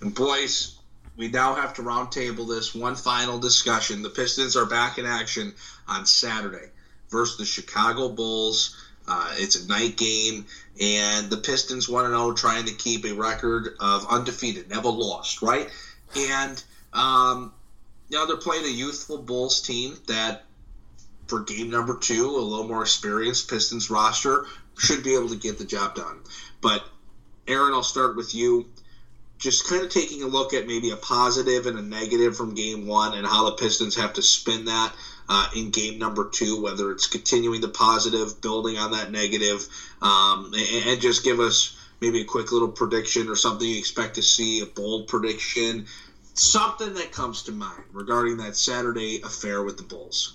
And 0.00 0.14
boys, 0.14 0.76
we 1.16 1.28
now 1.28 1.54
have 1.54 1.72
to 1.74 1.82
roundtable 1.82 2.46
this 2.46 2.74
one 2.74 2.94
final 2.94 3.38
discussion. 3.38 4.02
The 4.02 4.10
Pistons 4.10 4.54
are 4.56 4.66
back 4.66 4.98
in 4.98 5.06
action 5.06 5.54
on 5.88 6.06
Saturday 6.06 6.66
versus 7.10 7.38
the 7.38 7.44
Chicago 7.46 8.08
Bulls. 8.10 8.76
Uh, 9.08 9.32
it's 9.36 9.56
a 9.56 9.66
night 9.66 9.96
game, 9.96 10.44
and 10.78 11.30
the 11.30 11.38
Pistons 11.38 11.88
want 11.88 12.06
to 12.06 12.12
know 12.12 12.34
trying 12.34 12.66
to 12.66 12.74
keep 12.74 13.06
a 13.06 13.12
record 13.12 13.74
of 13.80 14.06
undefeated, 14.06 14.68
never 14.68 14.90
lost, 14.90 15.40
right? 15.40 15.70
And 16.14 16.62
um, 16.92 17.52
you 18.10 18.18
know 18.18 18.26
they're 18.26 18.36
playing 18.36 18.66
a 18.66 18.68
youthful 18.68 19.18
Bulls 19.18 19.62
team 19.62 19.96
that, 20.08 20.44
for 21.26 21.40
game 21.40 21.70
number 21.70 21.96
two, 21.96 22.26
a 22.26 22.40
little 22.40 22.68
more 22.68 22.82
experienced 22.82 23.48
Pistons 23.48 23.88
roster 23.88 24.46
should 24.76 25.02
be 25.02 25.14
able 25.14 25.30
to 25.30 25.36
get 25.36 25.56
the 25.56 25.64
job 25.64 25.94
done. 25.94 26.20
But 26.60 26.84
Aaron, 27.46 27.72
I'll 27.72 27.82
start 27.82 28.14
with 28.14 28.34
you. 28.34 28.66
Just 29.38 29.68
kind 29.68 29.82
of 29.84 29.90
taking 29.90 30.22
a 30.22 30.26
look 30.26 30.52
at 30.52 30.66
maybe 30.66 30.90
a 30.90 30.96
positive 30.96 31.66
and 31.66 31.78
a 31.78 31.82
negative 31.82 32.36
from 32.36 32.54
game 32.54 32.86
one 32.86 33.14
and 33.14 33.26
how 33.26 33.44
the 33.44 33.52
Pistons 33.52 33.94
have 33.94 34.12
to 34.14 34.22
spin 34.22 34.66
that 34.66 34.92
uh, 35.28 35.48
in 35.54 35.70
game 35.70 35.98
number 35.98 36.28
two, 36.28 36.62
whether 36.62 36.90
it's 36.90 37.06
continuing 37.06 37.60
the 37.60 37.68
positive, 37.68 38.40
building 38.40 38.78
on 38.78 38.92
that 38.92 39.10
negative, 39.10 39.66
um, 40.00 40.52
and, 40.54 40.86
and 40.86 41.00
just 41.00 41.24
give 41.24 41.40
us 41.40 41.76
maybe 42.00 42.20
a 42.20 42.24
quick 42.24 42.52
little 42.52 42.68
prediction 42.68 43.28
or 43.28 43.36
something 43.36 43.68
you 43.68 43.78
expect 43.78 44.14
to 44.14 44.22
see, 44.22 44.60
a 44.60 44.66
bold 44.66 45.08
prediction, 45.08 45.86
something 46.34 46.94
that 46.94 47.12
comes 47.12 47.42
to 47.42 47.52
mind 47.52 47.82
regarding 47.92 48.36
that 48.38 48.56
Saturday 48.56 49.20
affair 49.22 49.62
with 49.62 49.76
the 49.76 49.82
Bulls. 49.82 50.34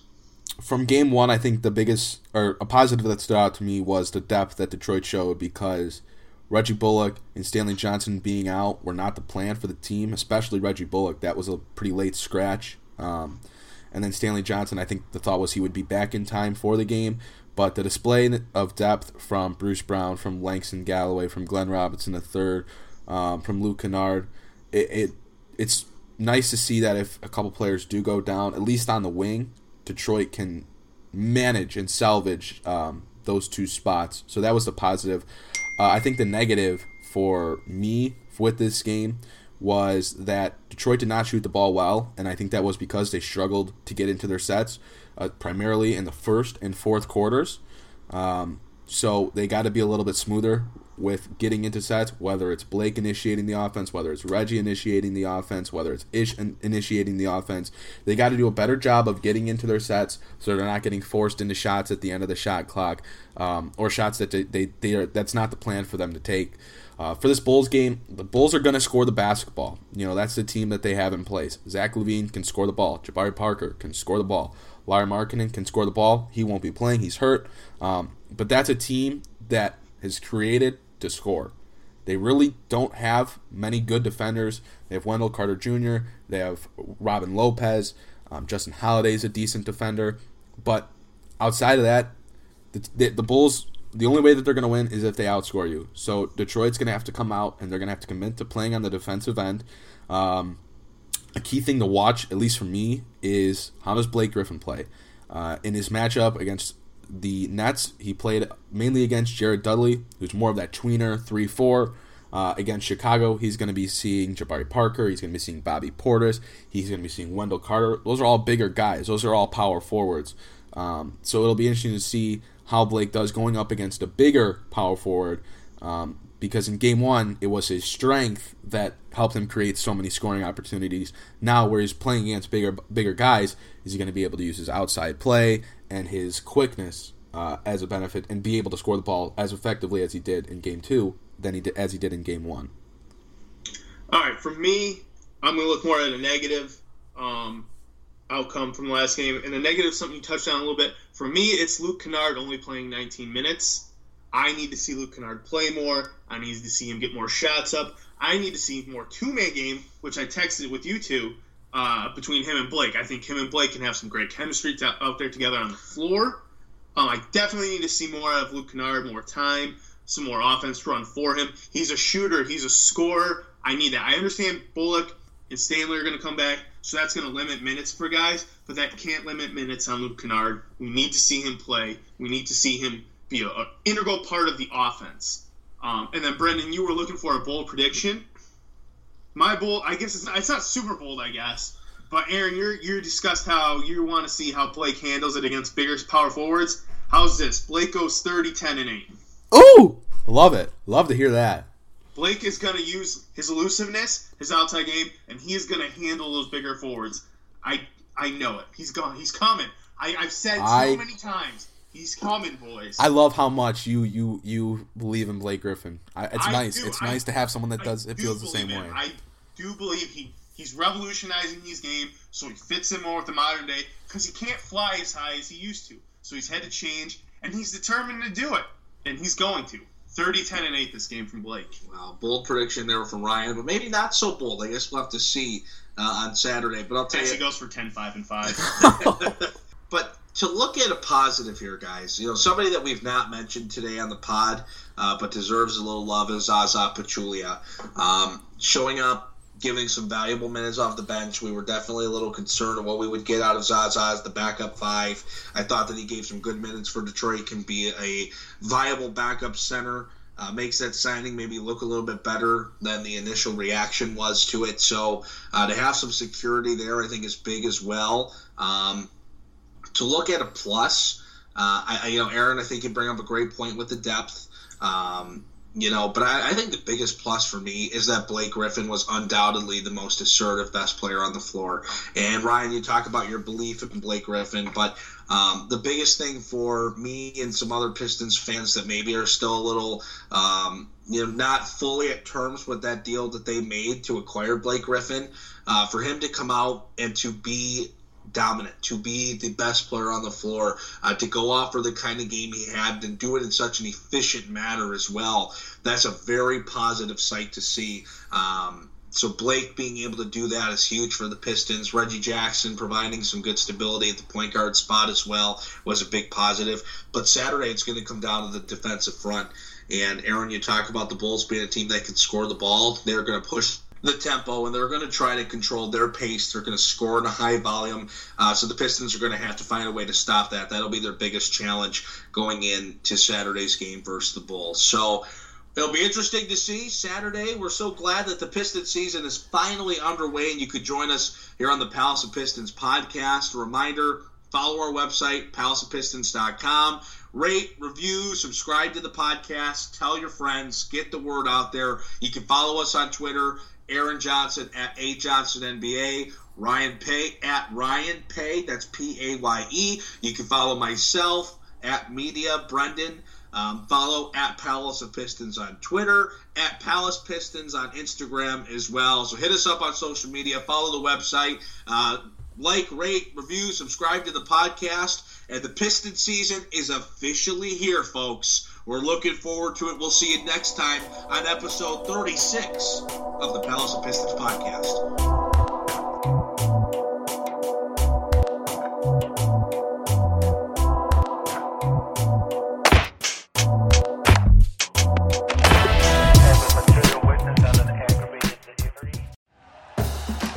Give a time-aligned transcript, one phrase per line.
[0.61, 3.81] From game one, I think the biggest or a positive that stood out to me
[3.81, 6.01] was the depth that Detroit showed because
[6.49, 10.59] Reggie Bullock and Stanley Johnson being out were not the plan for the team, especially
[10.59, 11.21] Reggie Bullock.
[11.21, 12.77] That was a pretty late scratch.
[12.99, 13.39] Um,
[13.93, 16.55] and then Stanley Johnson, I think the thought was he would be back in time
[16.55, 17.19] for the game.
[17.55, 22.63] But the display of depth from Bruce Brown, from Langston Galloway, from Glenn Robinson III,
[23.07, 24.27] um, from Luke Kennard,
[24.71, 25.11] it, it
[25.59, 25.85] it's
[26.17, 29.09] nice to see that if a couple players do go down, at least on the
[29.09, 29.53] wing,
[29.85, 30.65] Detroit can
[31.11, 34.23] manage and salvage um, those two spots.
[34.25, 35.23] So that was the positive.
[35.79, 39.19] Uh, I think the negative for me with this game
[39.63, 43.11] was that Detroit did not shoot the ball well, and I think that was because
[43.11, 44.77] they struggled to get into their sets,
[45.17, 47.59] uh, primarily in the first and fourth quarters.
[48.09, 50.65] Um, so they got to be a little bit smoother
[50.97, 55.23] with getting into sets, whether it's Blake initiating the offense, whether it's Reggie initiating the
[55.23, 57.71] offense, whether it's Ish initiating the offense.
[58.05, 60.83] They got to do a better job of getting into their sets so they're not
[60.83, 63.01] getting forced into shots at the end of the shot clock
[63.37, 66.19] um, or shots that they, they, they are, that's not the plan for them to
[66.19, 66.53] take.
[66.99, 69.79] Uh, for this Bulls game, the Bulls are going to score the basketball.
[69.95, 71.57] You know, that's the team that they have in place.
[71.67, 72.99] Zach LaVine can score the ball.
[72.99, 74.55] Jabari Parker can score the ball.
[74.85, 76.29] Lauri Markkanen can score the ball.
[76.31, 76.99] He won't be playing.
[76.99, 77.47] He's hurt.
[77.81, 81.51] Um, but that's a team that has created to score.
[82.05, 84.61] They really don't have many good defenders.
[84.89, 87.93] They have Wendell Carter Jr., they have Robin Lopez,
[88.33, 90.17] um, Justin Holiday is a decent defender.
[90.61, 90.89] But
[91.39, 92.11] outside of that,
[92.71, 95.25] the, the, the Bulls, the only way that they're going to win is if they
[95.25, 95.87] outscore you.
[95.93, 98.37] So Detroit's going to have to come out and they're going to have to commit
[98.37, 99.63] to playing on the defensive end.
[100.09, 100.59] Um,
[101.35, 104.85] a key thing to watch, at least for me, is how does Blake Griffin play?
[105.29, 106.75] Uh, in his matchup against
[107.09, 111.93] the Nets, he played mainly against Jared Dudley, who's more of that tweener 3 4.
[112.31, 115.07] Uh, against Chicago, he's going to be seeing Jabari Parker.
[115.07, 116.39] He's going to be seeing Bobby Portis.
[116.67, 117.99] He's going to be seeing Wendell Carter.
[118.03, 119.05] Those are all bigger guys.
[119.05, 120.33] Those are all power forwards.
[120.73, 122.41] Um, so it'll be interesting to see
[122.73, 125.43] how Blake does going up against a bigger power forward.
[125.79, 130.09] Um, because in game one, it was his strength that helped him create so many
[130.09, 131.13] scoring opportunities.
[131.39, 133.55] Now, where he's playing against bigger bigger guys,
[133.85, 137.57] is he going to be able to use his outside play and his quickness uh,
[137.63, 140.47] as a benefit and be able to score the ball as effectively as he did
[140.47, 142.71] in game two than he did as he did in game one.
[144.11, 145.01] All right, for me,
[145.43, 146.81] I'm going to look more at a negative
[147.15, 147.67] um,
[148.33, 150.93] outcome from the last game, and the negative something you touched on a little bit.
[151.13, 153.89] For me, it's Luke Kennard only playing 19 minutes.
[154.31, 156.11] I need to see Luke Kennard play more.
[156.27, 157.97] I need to see him get more shots up.
[158.19, 161.35] I need to see more two-man game, which I texted with you two
[161.73, 162.95] uh, between him and Blake.
[162.95, 165.69] I think him and Blake can have some great chemistry to, out there together on
[165.69, 166.41] the floor.
[166.95, 170.85] Um, I definitely need to see more of Luke Kennard, more time, some more offense
[170.85, 171.49] run for him.
[171.71, 172.43] He's a shooter.
[172.43, 173.45] He's a scorer.
[173.63, 174.01] I need that.
[174.01, 175.15] I understand Bullock
[175.49, 178.45] and Stanley are going to come back, so that's going to limit minutes for guys,
[178.67, 180.61] but that can't limit minutes on Luke Kennard.
[180.77, 181.97] We need to see him play.
[182.19, 185.47] We need to see him be an integral part of the offense.
[185.81, 188.23] Um, and then, Brendan, you were looking for a bold prediction
[189.35, 191.77] my bold, I guess it's not, it's not super bold, I guess.
[192.09, 195.75] But Aaron, you you discussed how you want to see how Blake handles it against
[195.75, 196.83] bigger power forwards.
[197.09, 197.61] How's this?
[197.61, 199.11] Blake goes 30, 10, and 8.
[199.55, 199.97] Ooh!
[200.27, 200.71] Love it.
[200.85, 201.65] Love to hear that.
[202.15, 205.99] Blake is going to use his elusiveness, his outside game, and he is going to
[205.99, 207.25] handle those bigger forwards.
[207.63, 207.81] I
[208.15, 208.65] I know it.
[208.75, 209.15] He's gone.
[209.15, 209.67] He's coming.
[209.99, 211.67] I, have said I, so many times.
[211.91, 212.97] He's coming, boys.
[212.99, 215.99] I love how much you you you believe in Blake Griffin.
[216.15, 216.81] I, it's I nice.
[216.81, 218.89] Do, it's nice to have someone that does it feels the same way.
[218.93, 219.11] I
[219.55, 223.67] do believe he he's revolutionizing his game so he fits in more with the modern
[223.67, 225.95] day because he can't fly as high as he used to.
[226.23, 228.63] So he's had to change, and he's determined to do it,
[229.05, 229.79] and he's going to.
[230.13, 231.79] 30, 10, and 8 this game from Blake.
[231.89, 234.63] Well, bold prediction there from Ryan, but maybe not so bold.
[234.63, 235.63] I guess we'll have to see
[235.97, 236.83] uh, on Saturday.
[236.83, 237.31] But I'll tell you.
[237.31, 239.55] He goes for 10, 5, and 5.
[239.89, 243.71] but to look at a positive here, guys, you know, somebody that we've not mentioned
[243.71, 244.63] today on the pod,
[244.97, 247.59] uh, but deserves a little love is Zaza Pachulia.
[247.97, 249.32] Um, showing up
[249.63, 251.41] giving some valuable minutes off the bench.
[251.41, 254.21] We were definitely a little concerned of what we would get out of Zaza as
[254.21, 255.23] the backup five.
[255.55, 258.29] I thought that he gave some good minutes for Detroit, can be a
[258.61, 260.07] viable backup center.
[260.37, 264.47] Uh, makes that signing maybe look a little bit better than the initial reaction was
[264.47, 264.81] to it.
[264.81, 268.35] So uh, to have some security there, I think is big as well.
[268.57, 269.09] Um,
[269.93, 271.23] to look at a plus,
[271.55, 273.95] uh, I, you know, Aaron, I think you bring up a great point with the
[273.95, 274.47] depth.
[274.81, 275.45] Um,
[275.75, 278.87] you know, but I, I, think the biggest plus for me is that Blake Griffin
[278.87, 281.83] was undoubtedly the most assertive, best player on the floor.
[282.15, 284.97] And Ryan, you talk about your belief in Blake Griffin, but
[285.29, 289.57] um, the biggest thing for me and some other Pistons fans that maybe are still
[289.57, 294.03] a little, um, you know, not fully at terms with that deal that they made
[294.03, 295.27] to acquire Blake Griffin,
[295.65, 297.89] uh, for him to come out and to be
[298.31, 301.91] dominant, to be the best player on the floor, uh, to go off for the
[301.91, 305.55] kind of game he had, and do it in such an efficient manner as well.
[305.83, 308.05] That's a very positive sight to see.
[308.31, 311.93] Um, so Blake being able to do that is huge for the Pistons.
[311.93, 316.05] Reggie Jackson providing some good stability at the point guard spot as well was a
[316.05, 316.81] big positive.
[317.11, 319.49] But Saturday it's going to come down to the defensive front.
[319.91, 322.97] And Aaron, you talk about the Bulls being a team that can score the ball.
[323.05, 326.51] They're going to push the tempo and they're going to try to control their pace.
[326.51, 328.09] They're going to score in a high volume.
[328.37, 330.69] Uh, so the Pistons are going to have to find a way to stop that.
[330.69, 334.81] That'll be their biggest challenge going into Saturday's game versus the Bulls.
[334.81, 335.25] So
[335.77, 337.55] it'll be interesting to see Saturday.
[337.55, 341.51] We're so glad that the Pistons season is finally underway and you could join us
[341.57, 343.55] here on the Palace of Pistons podcast.
[343.55, 347.01] A reminder follow our website, palaceofpistons.com.
[347.33, 351.99] Rate, review, subscribe to the podcast, tell your friends, get the word out there.
[352.21, 353.57] You can follow us on Twitter
[353.89, 356.31] Aaron Johnson at A Johnson NBA.
[356.55, 360.01] Ryan Paye at Ryan Paye, That's P A Y E.
[360.21, 363.21] You can follow myself at Media Brendan.
[363.51, 369.25] Um, follow at Palace of Pistons on Twitter, at Palace Pistons on Instagram as well.
[369.25, 372.17] So hit us up on social media, follow the website, uh,
[372.57, 375.21] like, rate, review, subscribe to the podcast.
[375.53, 378.67] And the Piston season is officially here, folks.
[378.87, 379.99] We're looking forward to it.
[379.99, 385.42] We'll see you next time on episode 36 of the Palace of Pistons podcast.